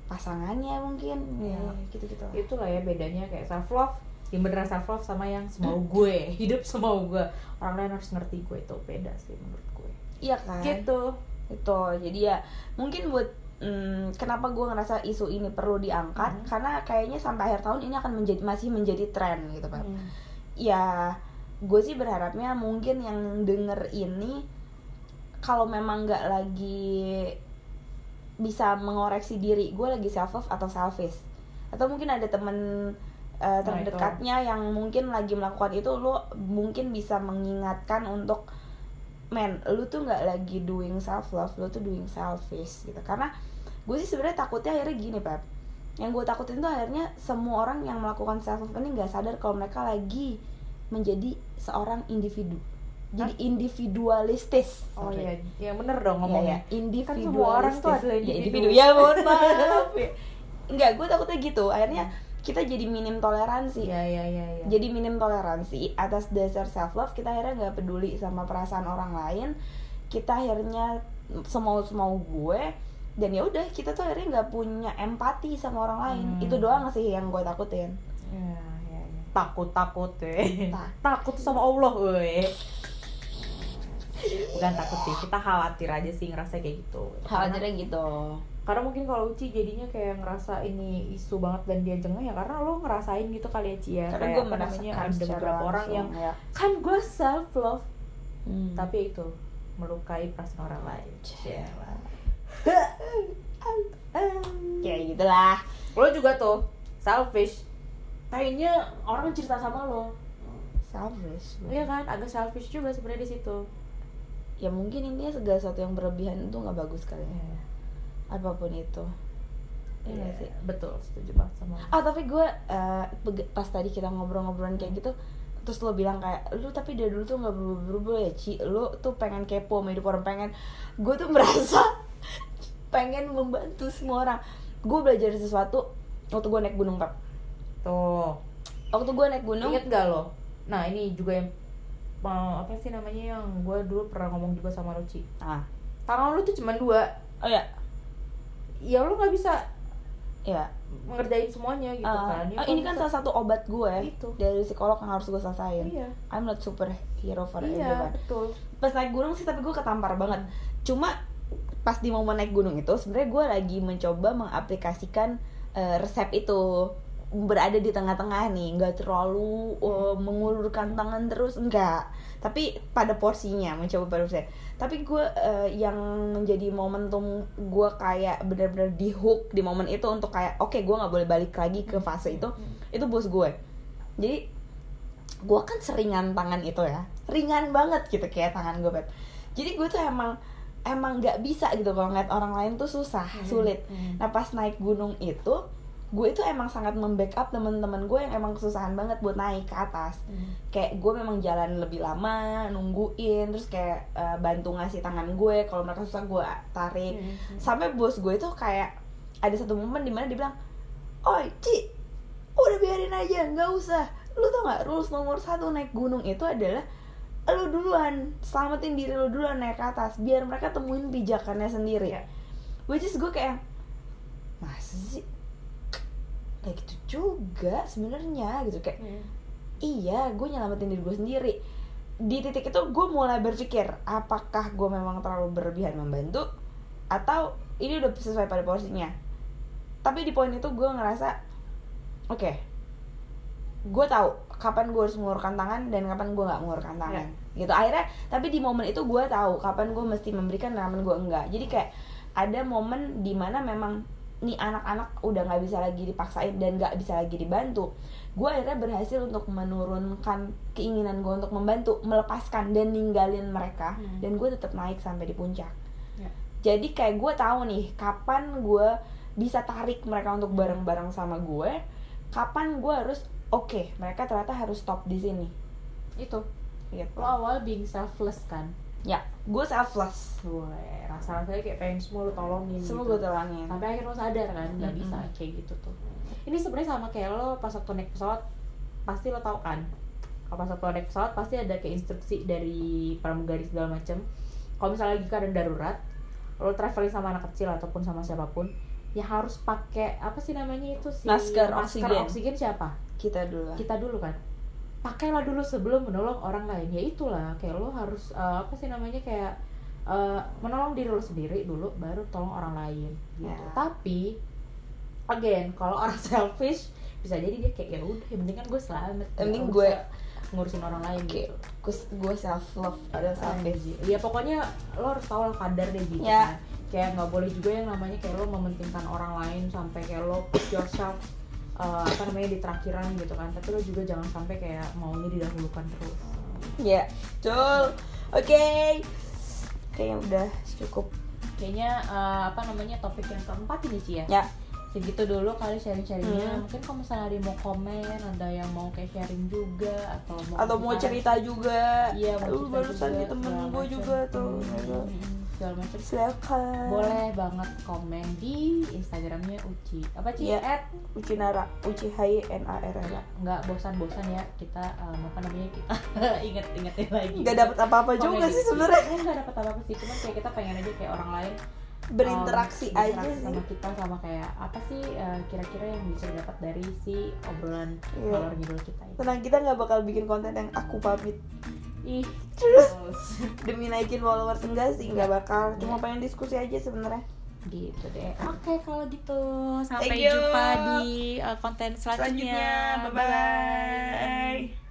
pasangannya 0.05 0.77
mungkin 0.79 1.19
Iya. 1.39 1.57
ya 1.57 1.73
gitu-gitu. 1.89 2.27
itulah 2.35 2.67
ya 2.67 2.81
bedanya 2.81 3.25
kayak 3.27 3.47
self 3.47 3.71
love 3.71 3.95
yang 4.29 4.43
beneran 4.43 4.67
self 4.67 4.85
love 4.87 5.01
sama 5.01 5.25
yang 5.25 5.47
semau 5.47 5.81
gue 5.83 6.17
hidup 6.41 6.61
semau 6.63 7.07
gue 7.07 7.23
orang 7.59 7.75
lain 7.79 7.93
harus 7.93 8.11
ngerti 8.11 8.43
gue 8.43 8.59
itu 8.59 8.77
beda 8.83 9.13
sih 9.17 9.33
menurut 9.35 9.69
gue 9.75 9.91
Iya 10.21 10.37
kan? 10.39 10.61
gitu 10.61 11.17
itu 11.49 11.81
jadi 12.03 12.19
ya 12.27 12.37
mungkin 12.75 13.09
buat 13.09 13.29
mm, 13.59 14.17
kenapa 14.17 14.49
gue 14.49 14.65
ngerasa 14.67 15.01
isu 15.03 15.31
ini 15.31 15.49
perlu 15.49 15.79
diangkat 15.79 16.33
Hmm. 16.35 16.47
karena 16.47 16.71
kayaknya 16.83 17.17
sampai 17.17 17.49
akhir 17.49 17.63
tahun 17.63 17.81
ini 17.83 17.95
akan 17.95 18.13
menjadi 18.15 18.41
masih 18.43 18.69
menjadi 18.69 19.05
tren 19.09 19.49
gitu 19.49 19.65
pak 19.67 19.81
Hmm. 19.81 19.97
Ya 20.57 21.17
gue 21.63 21.81
sih 21.81 21.95
berharapnya 21.95 22.59
mungkin 22.59 23.07
yang 23.07 23.47
denger 23.47 23.89
ini 23.95 24.43
kalau 25.43 25.67
memang 25.67 26.07
nggak 26.07 26.25
lagi 26.27 27.31
bisa 28.39 28.75
mengoreksi 28.79 29.39
diri 29.39 29.71
gue 29.71 29.89
lagi 29.91 30.11
self 30.11 30.35
love 30.35 30.49
atau 30.51 30.67
selfish. 30.67 31.19
Atau 31.71 31.87
mungkin 31.87 32.11
ada 32.11 32.27
temen 32.27 32.91
uh, 33.39 33.61
itu. 33.63 33.67
terdekatnya 33.67 34.43
yang 34.43 34.75
mungkin 34.75 35.11
lagi 35.11 35.39
melakukan 35.39 35.75
itu 35.75 35.91
lo 35.99 36.27
mungkin 36.35 36.91
bisa 36.91 37.23
mengingatkan 37.23 38.07
untuk 38.07 38.51
men 39.33 39.65
lu 39.65 39.89
tuh 39.89 40.05
nggak 40.05 40.29
lagi 40.29 40.61
doing 40.61 41.01
self 41.01 41.33
love 41.33 41.55
lu 41.57 41.71
tuh 41.71 41.83
doing 41.83 42.07
selfish 42.11 42.87
gitu. 42.87 42.99
Karena 43.07 43.31
gue 43.87 43.97
sih 43.99 44.07
sebenarnya 44.07 44.47
takutnya 44.47 44.79
akhirnya 44.79 44.97
gini 44.99 45.19
pep 45.19 45.43
yang 45.97 46.09
gue 46.11 46.23
takutin 46.23 46.57
tuh 46.57 46.67
akhirnya 46.67 47.13
semua 47.15 47.65
orang 47.65 47.85
yang 47.85 47.99
melakukan 47.99 48.41
self 48.41 48.61
love 48.61 48.73
ini 48.75 48.93
nggak 48.93 49.09
sadar 49.09 49.37
kalau 49.37 49.57
mereka 49.57 49.85
lagi 49.85 50.41
menjadi 50.89 51.33
seorang 51.57 52.05
individu. 52.07 52.57
Jadi 53.13 53.29
Hah? 53.31 53.45
individualistis. 53.45 54.89
Oh 54.95 55.13
iya 55.13 55.37
yang 55.61 55.77
bener 55.77 56.01
dong 56.01 56.17
Iya, 56.17 56.23
ngomongnya. 56.23 56.59
iya, 56.59 56.73
individualistis 56.73 57.29
Kan 57.29 57.29
semua 57.29 57.49
orang 57.59 57.75
tuh 57.77 57.91
adalah 57.93 58.17
Ya, 58.19 58.35
individu. 58.35 58.67
ya 58.69 58.87
mohon 58.91 59.19
maaf. 59.29 59.87
Ya. 59.93 60.09
enggak 60.65 60.91
gue 60.97 61.07
takutnya 61.07 61.37
gitu. 61.39 61.65
Akhirnya 61.69 62.05
kita 62.41 62.61
jadi 62.63 62.85
minim 62.87 63.21
toleransi. 63.21 63.85
Iya 63.85 64.03
iya 64.03 64.25
iya 64.27 64.47
iya. 64.59 64.65
Jadi 64.67 64.87
minim 64.89 65.15
toleransi 65.15 65.93
atas 65.95 66.33
dasar 66.33 66.65
self 66.65 66.93
love 66.93 67.13
kita 67.13 67.29
akhirnya 67.29 67.55
nggak 67.59 67.77
peduli 67.77 68.17
sama 68.17 68.43
perasaan 68.43 68.85
orang 68.85 69.13
lain. 69.13 69.49
Kita 70.09 70.41
akhirnya 70.41 71.05
semau 71.45 71.81
semau 71.81 72.17
gue 72.19 72.61
dan 73.15 73.31
ya 73.31 73.43
udah 73.43 73.65
kita 73.69 73.91
tuh 73.91 74.03
akhirnya 74.03 74.27
nggak 74.33 74.49
punya 74.49 74.91
empati 74.95 75.53
sama 75.55 75.79
orang 75.83 75.99
lain 76.03 76.27
Hmm. 76.31 76.43
itu 76.43 76.55
doang 76.57 76.89
sih 76.89 77.09
yang 77.09 77.29
gue 77.29 77.43
takutin 77.43 77.93
Iya, 78.27 78.57
iya, 78.83 79.01
iya. 79.03 79.23
takut 79.31 79.69
takut 79.71 80.13
weh 80.19 80.69
Tak. 80.69 80.89
takut 81.03 81.37
sama 81.37 81.61
Allah 81.61 81.93
weh 81.93 82.45
bukan 84.49 84.73
takut 84.73 84.99
sih 85.03 85.15
kita 85.19 85.35
khawatir 85.37 85.89
aja 85.89 86.11
sih 86.11 86.31
ngerasa 86.31 86.57
kayak 86.57 86.81
gitu 86.81 87.05
khawatirnya 87.25 87.71
gitu 87.77 88.07
karena 88.63 88.81
mungkin 88.81 89.03
kalau 89.03 89.27
Uci 89.29 89.51
jadinya 89.51 89.83
kayak 89.89 90.17
ngerasa 90.17 90.63
ini 90.63 91.11
isu 91.13 91.37
banget 91.37 91.63
dan 91.67 91.79
dia 91.83 91.97
jengah 91.99 92.23
ya 92.23 92.31
karena 92.33 92.63
lo 92.63 92.79
ngerasain 92.79 93.27
gitu 93.29 93.51
kali 93.51 93.69
ya 93.69 93.77
Ci 93.77 93.91
ya 93.93 94.07
karena 94.09 94.23
Kayak 94.25 94.37
gue 94.39 94.55
namanya 94.55 94.93
ada 94.95 95.25
beberapa 95.27 95.63
orang 95.67 95.87
yang 95.91 96.09
ya. 96.15 96.33
kan 96.51 96.71
gue 96.79 96.99
self 96.99 97.51
love 97.55 97.85
Hmm. 98.43 98.75
tapi 98.75 99.07
itu 99.07 99.23
melukai 99.77 100.27
perasaan 100.31 100.67
orang 100.67 100.83
lain 100.85 101.11
Ya. 101.45 101.63
Kayak 104.83 105.01
gitulah. 105.15 105.57
Lo 105.95 106.07
juga 106.11 106.31
tuh 106.37 106.59
selfish. 106.99 107.63
Kayaknya 108.29 108.73
orang 109.05 109.31
cerita 109.33 109.57
sama 109.57 109.85
lo. 109.85 110.13
Selfish. 110.89 111.61
Iya 111.69 111.85
kan? 111.85 112.03
Agak 112.05 112.29
selfish 112.29 112.69
juga 112.69 112.93
sebenarnya 112.93 113.25
di 113.25 113.31
situ. 113.37 113.57
Ya 114.59 114.71
mungkin 114.71 115.03
intinya 115.03 115.33
segala 115.33 115.59
sesuatu 115.59 115.83
yang 115.83 115.95
berlebihan 115.95 116.39
itu 116.39 116.55
nggak 116.55 116.77
bagus 116.77 117.03
kali 117.05 117.23
ya. 117.23 117.29
Iya. 117.29 117.59
apa 118.33 118.49
pun 118.57 118.73
itu. 118.73 119.05
Iya 120.03 120.15
nggak 120.19 120.33
sih? 120.41 120.51
betul. 120.65 120.95
Setuju 121.05 121.31
banget 121.37 121.55
sama 121.61 121.75
ah 121.91 122.01
tapi 122.01 122.25
gue 122.25 122.47
eh, 122.69 123.05
beg- 123.23 123.51
pas 123.53 123.67
tadi 123.67 123.87
kita 123.87 124.09
ngobrol-ngobrolan 124.09 124.75
kayak 124.75 124.97
gitu 124.99 125.13
terus 125.63 125.79
lo 125.79 125.95
bilang 125.95 126.19
kayak 126.19 126.43
lu 126.59 126.75
tapi 126.75 126.99
dari 126.99 127.07
dulu 127.15 127.23
tuh 127.23 127.39
nggak 127.39 127.55
berubah-berubah 127.55 128.17
ya 128.19 128.33
Ci. 128.35 128.53
Lu 128.65 128.91
tuh 128.99 129.15
pengen 129.15 129.47
kepo 129.47 129.79
sama 129.79 129.93
hidup 129.95 130.07
orang 130.09 130.25
pengen. 130.25 130.51
Gue 130.99 131.15
tuh 131.15 131.29
merasa 131.29 131.83
pengen 132.93 133.25
membantu 133.27 133.89
semua 133.89 134.23
orang. 134.23 134.39
Gue 134.81 135.01
belajar 135.01 135.33
sesuatu 135.33 135.89
waktu 136.29 136.47
gue 136.47 136.61
naik 136.61 136.77
gunung 136.77 136.97
pak. 136.97 137.11
Tuh. 137.81 138.37
Waktu 138.91 139.11
gue 139.11 139.27
naik 139.29 139.43
gunung 139.43 139.73
inget 139.73 139.89
gak 139.89 140.07
lo? 140.07 140.29
Nah 140.65 140.85
ini 140.85 141.13
juga 141.13 141.35
yang 141.35 141.49
mau 142.21 142.61
apa 142.61 142.77
sih 142.77 142.89
namanya 142.89 143.35
yang 143.35 143.45
gue 143.59 143.79
dulu 143.83 144.07
pernah 144.07 144.31
ngomong 144.31 144.55
juga 144.55 144.71
sama 144.71 144.95
Ruci 144.95 145.25
ah. 145.39 145.59
Tangan 146.05 146.37
lu 146.37 146.43
tuh 146.43 146.55
cuma 146.55 146.71
dua. 146.73 147.03
Oh 147.39 147.49
ya 147.49 147.65
ya 148.79 148.99
lu 149.01 149.15
nggak 149.15 149.31
bisa 149.31 149.55
ya 150.43 150.67
ngerjain 151.09 151.47
semuanya 151.47 151.91
gitu 151.93 152.03
Ah, 152.05 152.35
kan. 152.37 152.47
Ya, 152.49 152.59
kalau 152.59 152.69
ini 152.69 152.81
kan 152.81 152.93
bisa- 152.93 153.07
salah 153.07 153.15
satu 153.17 153.31
obat 153.33 153.63
gue 153.65 153.95
Itu. 154.09 154.29
dari 154.37 154.61
psikolog 154.61 154.99
yang 154.99 155.11
harus 155.13 155.27
gue 155.27 155.39
selesaiin. 155.41 155.87
Iya. 155.89 156.09
I'm 156.29 156.45
not 156.45 156.59
superhero 156.59 157.43
for 157.45 157.63
iya 157.63 157.87
everyone. 157.89 158.13
betul. 158.13 158.47
Pas 158.77 158.93
naik 158.93 159.11
gunung 159.11 159.33
sih 159.33 159.43
tapi 159.43 159.59
gue 159.59 159.71
ketampar 159.73 160.15
banget. 160.15 160.43
Cuma 160.83 161.15
pas 161.83 161.99
di 161.99 162.15
momen 162.15 162.39
naik 162.39 162.55
gunung 162.55 162.79
itu 162.79 162.95
sebenarnya 162.95 163.29
gue 163.29 163.45
lagi 163.59 163.79
mencoba 163.83 164.29
mengaplikasikan 164.35 165.39
eh, 165.75 165.97
resep 165.99 166.31
itu. 166.35 166.91
Berada 167.33 167.81
di 167.81 167.89
tengah-tengah 167.89 168.53
nih 168.53 168.77
nggak 168.77 169.03
terlalu 169.03 169.81
eh, 169.81 170.15
mengulurkan 170.21 170.93
tangan 170.93 171.33
terus 171.33 171.57
enggak 171.57 172.13
tapi 172.43 172.75
pada 172.91 173.15
porsinya 173.15 173.79
mencoba 173.79 174.11
pada 174.11 174.23
porsinya. 174.27 174.47
Tapi 174.77 175.07
gue 175.07 175.25
eh, 175.39 175.69
yang 175.79 175.97
menjadi 176.35 176.75
momentum 176.75 177.47
gue 177.55 177.89
kayak 177.97 178.43
benar-benar 178.45 178.91
di 178.99 179.15
hook 179.15 179.55
di 179.55 179.63
momen 179.63 179.87
itu 179.87 180.05
untuk 180.11 180.35
kayak 180.35 180.59
oke 180.59 180.75
gue 180.75 180.97
nggak 180.99 181.13
boleh 181.15 181.27
balik 181.31 181.55
lagi 181.55 181.87
ke 181.87 182.03
fase 182.03 182.35
itu 182.35 182.51
itu 182.91 183.05
bos 183.07 183.31
gue. 183.31 183.49
Jadi 184.19 184.37
gue 185.43 185.61
kan 185.63 185.79
seringan 185.81 186.35
tangan 186.35 186.61
itu 186.67 186.83
ya. 186.83 187.07
Ringan 187.31 187.71
banget 187.71 188.11
gitu 188.11 188.27
kayak 188.27 188.53
tangan 188.53 188.83
gue 188.83 188.93
Beb. 188.93 189.07
jadi 189.53 189.77
gue 189.77 189.85
tuh 189.85 190.01
emang 190.01 190.37
emang 190.85 191.19
nggak 191.19 191.41
bisa 191.41 191.71
gitu 191.73 191.91
kalau 191.91 192.09
ngeliat 192.09 192.27
orang 192.29 192.53
lain 192.53 192.73
tuh 192.75 192.87
susah 192.87 193.23
Hmm. 193.25 193.45
sulit 193.45 193.81
Hmm. 193.87 194.17
nah 194.17 194.29
pas 194.29 194.47
naik 194.51 194.79
gunung 194.79 195.15
itu 195.19 195.55
gue 196.09 196.27
itu 196.29 196.45
emang 196.45 196.69
sangat 196.69 196.93
membackup 196.93 197.49
teman-teman 197.49 198.05
gue 198.05 198.21
yang 198.21 198.35
emang 198.35 198.53
kesusahan 198.53 198.93
banget 198.93 199.17
buat 199.19 199.33
naik 199.35 199.65
ke 199.65 199.73
atas 199.73 200.21
Hmm. 200.23 200.53
kayak 200.69 200.99
gue 200.99 201.13
memang 201.15 201.39
jalan 201.39 201.79
lebih 201.79 201.99
lama 201.99 202.69
nungguin 202.69 203.49
terus 203.49 203.65
kayak 203.67 204.11
eh, 204.13 204.37
bantu 204.37 204.73
ngasih 204.73 205.01
tangan 205.01 205.33
gue 205.33 205.65
kalau 205.65 205.83
mereka 205.83 206.03
susah 206.03 206.23
gue 206.23 206.45
tarik 206.71 207.15
Hmm. 207.17 207.35
sampai 207.57 207.91
bos 207.91 208.19
gue 208.19 208.35
tuh 208.37 208.53
kayak 208.53 208.93
ada 209.39 209.55
satu 209.55 209.73
momen 209.73 210.03
di 210.03 210.11
mana 210.11 210.27
dia 210.27 210.37
bilang 210.37 210.55
oi 211.23 211.49
Ci 211.59 211.89
udah 212.53 212.79
biarin 212.79 213.11
aja 213.11 213.49
nggak 213.49 213.71
usah 213.71 214.05
lu 214.33 214.45
tau 214.47 214.63
nggak 214.63 214.85
rules 214.85 215.09
nomor 215.09 215.37
satu 215.37 215.71
naik 215.71 215.91
gunung 215.91 216.21
itu 216.23 216.43
adalah 216.43 216.85
lu 217.43 217.65
duluan 217.75 218.31
selamatin 218.39 218.95
diri 218.95 219.19
lu 219.19 219.27
duluan 219.27 219.59
naik 219.59 219.75
ke 219.75 219.85
atas 219.85 220.15
biar 220.23 220.47
mereka 220.47 220.71
temuin 220.71 221.11
pijakannya 221.11 221.67
sendiri. 221.67 222.15
Iya. 222.15 222.23
which 222.91 223.07
is 223.07 223.15
gue 223.15 223.31
kayak 223.31 223.63
masa 224.59 224.95
sih? 224.99 225.25
Kayak 226.63 226.83
gitu 226.83 226.95
juga 227.19 227.83
sebenarnya 227.87 228.67
gitu. 228.71 228.79
Kayak 228.83 228.99
Hmm. 229.03 229.23
iya 229.83 230.31
gue 230.35 230.47
nyelamatin 230.47 230.91
diri 230.91 231.03
gue 231.03 231.17
sendiri. 231.19 231.53
Di 232.23 232.39
titik 232.43 232.71
itu 232.71 232.81
gue 232.95 233.07
mulai 233.11 233.43
berpikir 233.43 233.91
apakah 234.07 234.71
gue 234.71 234.89
memang 234.91 235.23
terlalu 235.23 235.51
berlebihan 235.55 235.99
membantu 235.99 236.47
atau 237.11 237.59
ini 237.83 237.99
udah 237.99 238.15
sesuai 238.15 238.47
pada 238.47 238.63
porsinya? 238.63 239.11
Tapi 240.03 240.27
di 240.27 240.31
poin 240.35 240.51
itu 240.51 240.71
gue 240.71 240.89
ngerasa 240.91 241.29
oke 242.31 242.51
gue 243.83 244.07
tahu 244.07 244.31
kapan 244.63 244.95
gue 244.95 245.03
harus 245.03 245.19
mengulurkan 245.19 245.59
tangan 245.59 245.91
dan 245.91 246.07
kapan 246.07 246.29
gue 246.33 246.45
nggak 246.47 246.61
mengulurkan 246.63 246.95
tangan. 246.95 247.27
Gitu. 247.53 247.73
Akhirnya 247.75 248.05
tapi 248.31 248.47
di 248.49 248.63
momen 248.63 248.87
itu 248.87 249.03
gue 249.03 249.23
tahu 249.27 249.59
kapan 249.59 249.91
gue 249.91 250.05
mesti 250.07 250.31
memberikan 250.31 250.71
dan 250.73 250.87
kapan 250.87 251.01
gue 251.03 251.17
enggak. 251.27 251.45
Jadi 251.51 251.67
kayak 251.67 251.89
ada 252.33 252.63
momen 252.63 253.21
di 253.21 253.35
mana 253.35 253.59
memang 253.59 254.07
nih 254.43 254.59
anak-anak 254.59 255.23
udah 255.23 255.43
nggak 255.47 255.63
bisa 255.63 255.79
lagi 255.79 256.03
dipaksain 256.03 256.59
dan 256.59 256.75
nggak 256.75 256.95
bisa 256.99 257.19
lagi 257.19 257.39
dibantu. 257.39 257.95
Gue 258.35 258.51
akhirnya 258.51 258.75
berhasil 258.75 259.23
untuk 259.23 259.47
menurunkan 259.47 260.51
keinginan 260.75 261.23
gue 261.23 261.43
untuk 261.43 261.51
membantu 261.51 261.99
melepaskan 262.03 262.71
dan 262.71 262.91
ninggalin 262.91 263.51
mereka 263.51 263.99
Hmm. 263.99 264.19
dan 264.19 264.39
gue 264.39 264.49
tetap 264.51 264.75
naik 264.75 264.99
sampai 264.99 265.27
di 265.27 265.35
puncak. 265.35 265.71
Ya. 266.13 266.29
jadi 266.61 266.87
kayak 266.93 267.17
gue 267.19 267.33
tahu 267.35 267.59
nih 267.67 267.85
kapan 267.97 268.61
gue 268.61 268.89
bisa 269.33 269.65
tarik 269.65 270.05
mereka 270.05 270.37
untuk 270.37 270.53
bareng-bareng 270.53 271.09
sama 271.09 271.41
gue 271.41 271.81
kapan 272.29 272.85
gue 272.85 272.93
harus 272.93 273.32
oke 273.53 273.93
mereka 274.01 274.25
ternyata 274.25 274.51
harus 274.51 274.81
stop 274.81 275.05
di 275.05 275.21
sini. 275.21 275.47
Itu. 276.17 276.41
Gitu. 276.91 277.13
Lo 277.17 277.25
awal 277.25 277.61
being 277.63 277.85
selfless 277.85 278.49
kan? 278.49 278.73
Ya 279.05 279.21
gue 279.45 279.65
selfless. 279.67 280.41
Gue 280.41 280.67
rasa 281.07 281.45
rasanya 281.45 281.61
kayak 281.61 281.79
pengen 281.79 281.99
semua 282.01 282.29
lo 282.29 282.33
tolongin 282.33 282.81
semua 282.81 283.05
gitu. 283.05 283.13
gue 283.15 283.21
tolongin. 283.23 283.65
Sampai 283.69 283.87
akhirnya 283.93 284.09
lo 284.09 284.17
sadar 284.17 284.49
kan 284.57 284.69
nggak 284.81 284.93
Mm-mm. 284.97 285.01
bisa 285.05 285.17
kayak 285.37 285.51
gitu 285.61 285.75
tuh. 285.85 285.95
Ini 286.49 286.57
sebenarnya 286.59 286.89
sama 286.97 287.07
kayak 287.13 287.31
lo 287.37 287.61
pas 287.61 287.71
waktu 287.71 287.93
naik 287.95 288.11
pesawat 288.17 288.41
pasti 289.05 289.29
lo 289.31 289.39
tau 289.39 289.61
kan? 289.61 289.85
Kalau 290.49 290.59
pas 290.59 290.69
waktu 290.73 290.85
naik 290.97 291.09
pesawat 291.13 291.31
pasti 291.37 291.55
ada 291.61 291.75
kayak 291.77 291.95
instruksi 292.01 292.37
dari 292.49 293.15
pramugari 293.21 293.69
segala 293.69 293.95
macem. 293.99 294.19
Kalau 294.81 294.91
misalnya 294.97 295.21
lagi 295.21 295.27
keadaan 295.29 295.55
darurat 295.55 295.97
lo 296.63 296.71
traveling 296.79 297.11
sama 297.11 297.35
anak 297.35 297.43
kecil 297.51 297.67
ataupun 297.75 298.07
sama 298.07 298.23
siapa 298.23 298.47
pun 298.55 298.71
ya 299.13 299.27
harus 299.27 299.61
pakai 299.61 300.17
apa 300.23 300.39
sih 300.41 300.55
namanya 300.55 300.95
itu 300.97 301.11
si 301.13 301.29
Masker 301.29 301.69
masker 301.75 302.07
oksigen. 302.07 302.23
oksigen 302.25 302.55
siapa 302.57 302.89
kita 303.23 303.47
dulu 303.47 303.73
kita 303.73 303.95
dulu 303.97 304.19
kan. 304.19 304.35
Pakailah 305.01 305.43
dulu 305.43 305.63
sebelum 305.63 306.03
menolong 306.05 306.39
orang 306.39 306.67
lain. 306.67 306.89
Ya 306.91 307.03
itulah 307.05 307.55
kayak 307.57 307.75
lo 307.75 307.91
harus 307.91 308.31
eh, 308.33 308.57
apa 308.59 308.71
sih 308.73 308.87
namanya 308.87 309.19
kayak 309.19 309.55
eh, 310.05 310.41
menolong 310.59 310.93
diri 310.93 311.07
lo 311.07 311.19
sendiri 311.19 311.63
dulu 311.63 311.95
baru 311.97 312.27
tolong 312.29 312.51
orang 312.51 312.75
lain. 312.77 313.11
Gitu. 313.35 313.47
Ya. 313.47 313.59
tapi 313.73 314.39
again 315.25 315.71
kalau 315.73 315.97
orang 315.97 316.19
selfish 316.23 316.91
bisa 317.19 317.39
jadi 317.39 317.55
dia 317.57 317.71
kayak 317.73 317.91
ya 317.93 318.01
udah 318.03 318.27
yang 318.29 318.41
penting 318.43 318.57
kan 318.57 318.67
gue 318.67 318.81
selamat. 318.81 319.27
Penting 319.35 319.71
gue- 319.71 320.03
ngurusin 320.53 320.85
orang 320.85 321.01
lain 321.01 321.25
Oke, 321.25 321.49
gitu. 321.49 322.05
gue 322.13 322.35
self 322.37 322.77
love 322.77 323.01
ada 323.09 323.33
selfish 323.33 323.97
ya 324.05 324.21
pokoknya 324.21 324.61
lo 324.95 325.17
harus 325.17 325.25
tahu 325.25 325.49
lah 325.49 325.57
kadar 325.57 325.89
deh 325.89 326.05
gitu 326.05 326.21
Ya. 326.21 326.45
kan. 326.45 326.61
Kayak 326.93 327.09
nggak 327.17 327.29
boleh 327.33 327.49
juga 327.49 327.71
yang 327.73 327.89
namanya 327.89 328.21
kayak 328.21 328.37
lo 328.37 328.45
mementingkan 328.47 329.01
orang 329.09 329.33
lain 329.41 329.65
sampai 329.67 330.05
kayak 330.05 330.21
lo 330.23 330.45
put 330.53 330.61
yourself 330.69 331.17
uh, 331.79 332.05
apa 332.05 332.23
namanya 332.29 332.49
di 332.53 332.59
terakhiran 332.59 333.07
gitu 333.17 333.35
kan. 333.37 333.49
Tapi 333.55 333.69
lo 333.73 333.81
juga 333.81 334.03
jangan 334.05 334.29
sampai 334.33 334.57
kayak 334.61 334.87
maunya 334.99 335.29
didahulukan 335.33 335.85
terus. 335.97 336.19
Ya 336.81 337.09
betul. 337.39 337.83
Oke. 338.33 338.65
Kayaknya 339.93 340.17
udah 340.25 340.49
cukup. 340.83 341.07
Kayaknya 341.61 341.91
uh, 342.09 342.51
apa 342.51 342.61
namanya 342.67 342.97
topik 342.99 343.29
yang 343.29 343.43
keempat 343.45 343.79
ini 343.87 343.99
sih 344.03 344.15
ya? 344.25 344.27
Ya. 344.41 344.45
Segitu 344.93 345.25
dulu 345.25 345.57
kali 345.57 345.81
sharing-sharingnya. 345.81 346.53
Hmm. 346.53 346.61
mungkin 346.69 346.81
kalau 346.85 346.97
misalnya 347.01 347.25
ada 347.25 347.33
yang 347.33 347.47
mau 347.49 347.57
komen 347.65 348.19
ada 348.37 348.49
yang 348.53 348.71
mau 348.77 348.89
kayak 348.93 349.09
sharing 349.17 349.45
juga 349.49 349.97
atau 350.21 350.37
mau 350.53 350.57
atau 350.61 350.77
mau 350.77 350.93
cerita. 351.01 351.33
juga. 351.41 352.13
Iya 352.13 352.37
mau 352.37 352.49
cerita 352.53 352.69
barusan 352.69 353.09
juga, 353.09 353.17
nih 353.17 353.27
temen 353.33 353.53
gue 353.73 353.85
juga 353.89 354.19
tuh. 354.29 354.61
Hmm, 354.61 355.42
segala 355.63 355.79
macam. 355.79 356.01
Silakan. 356.03 356.87
Boleh 356.91 357.27
banget 357.39 357.71
komen 357.87 358.27
di 358.43 358.83
instagramnya 358.91 359.63
Uci. 359.63 360.03
Apa 360.19 360.35
sih 360.35 360.51
Iya. 360.51 360.59
at? 360.59 360.83
Ucinara. 361.15 361.71
Uci 361.87 362.11
Hai 362.19 362.43
N 362.51 362.67
A 362.67 362.83
R 362.83 362.99
L 362.99 363.11
nggak 363.47 363.61
bosan-bosan 363.71 364.27
ya. 364.35 364.43
Kita 364.59 364.83
um, 364.99 365.23
apa 365.31 365.39
namanya 365.47 365.71
kita 365.71 365.95
inget 366.51 366.67
ingetin 366.75 367.09
lagi. 367.15 367.39
Nggak 367.47 367.57
dapat 367.63 367.77
apa-apa 367.79 368.13
juga 368.19 368.43
Komen 368.43 368.51
sih 368.51 368.65
sebenarnya. 368.67 369.03
Nggak 369.23 369.37
dapat 369.47 369.55
apa-apa 369.63 369.81
sih. 369.87 369.95
Cuman 369.95 370.17
kayak 370.19 370.35
kita 370.43 370.49
pengen 370.51 370.75
aja 370.83 370.93
kayak 370.99 371.13
orang 371.15 371.31
lain 371.31 371.55
berinteraksi 372.19 372.91
um, 372.91 372.99
aja 372.99 373.23
sih. 373.23 373.47
sama 373.47 373.63
kita 373.71 373.89
sama 373.95 374.17
kayak 374.19 374.51
apa 374.59 374.79
sih 374.91 375.03
uh, 375.15 375.39
kira-kira 375.47 375.87
yang 375.87 376.03
bisa 376.11 376.27
didapat 376.35 376.57
dari 376.59 376.85
si 377.07 377.31
obrolan 377.47 377.95
ngalor 378.19 378.53
ngidul 378.59 378.81
kita 378.83 379.03
itu 379.07 379.17
tenang 379.23 379.39
kita 379.39 379.57
nggak 379.63 379.79
bakal 379.79 379.99
bikin 380.03 380.27
konten 380.27 380.51
yang 380.51 380.67
aku 380.75 380.99
pamit 380.99 381.39
ih 382.07 382.27
Terus? 382.57 382.89
demi 383.67 383.91
naikin 383.91 384.23
followers 384.23 384.63
enggak 384.63 384.95
sih 384.95 385.11
nggak 385.11 385.31
bakal. 385.31 385.75
Cuma 385.83 385.99
pengen 385.99 386.23
diskusi 386.23 386.55
aja 386.55 386.79
sebenarnya. 386.79 387.23
Gitu 387.67 388.07
deh. 388.15 388.35
Oke 388.43 388.79
kalau 388.83 389.05
gitu. 389.11 389.41
Sampai 389.87 390.19
jumpa 390.19 390.67
di 391.03 391.39
uh, 391.39 391.57
konten 391.59 391.95
selanjutnya, 391.95 393.03
selanjutnya. 393.03 393.11
Bye 393.11 394.71
bye 394.71 394.82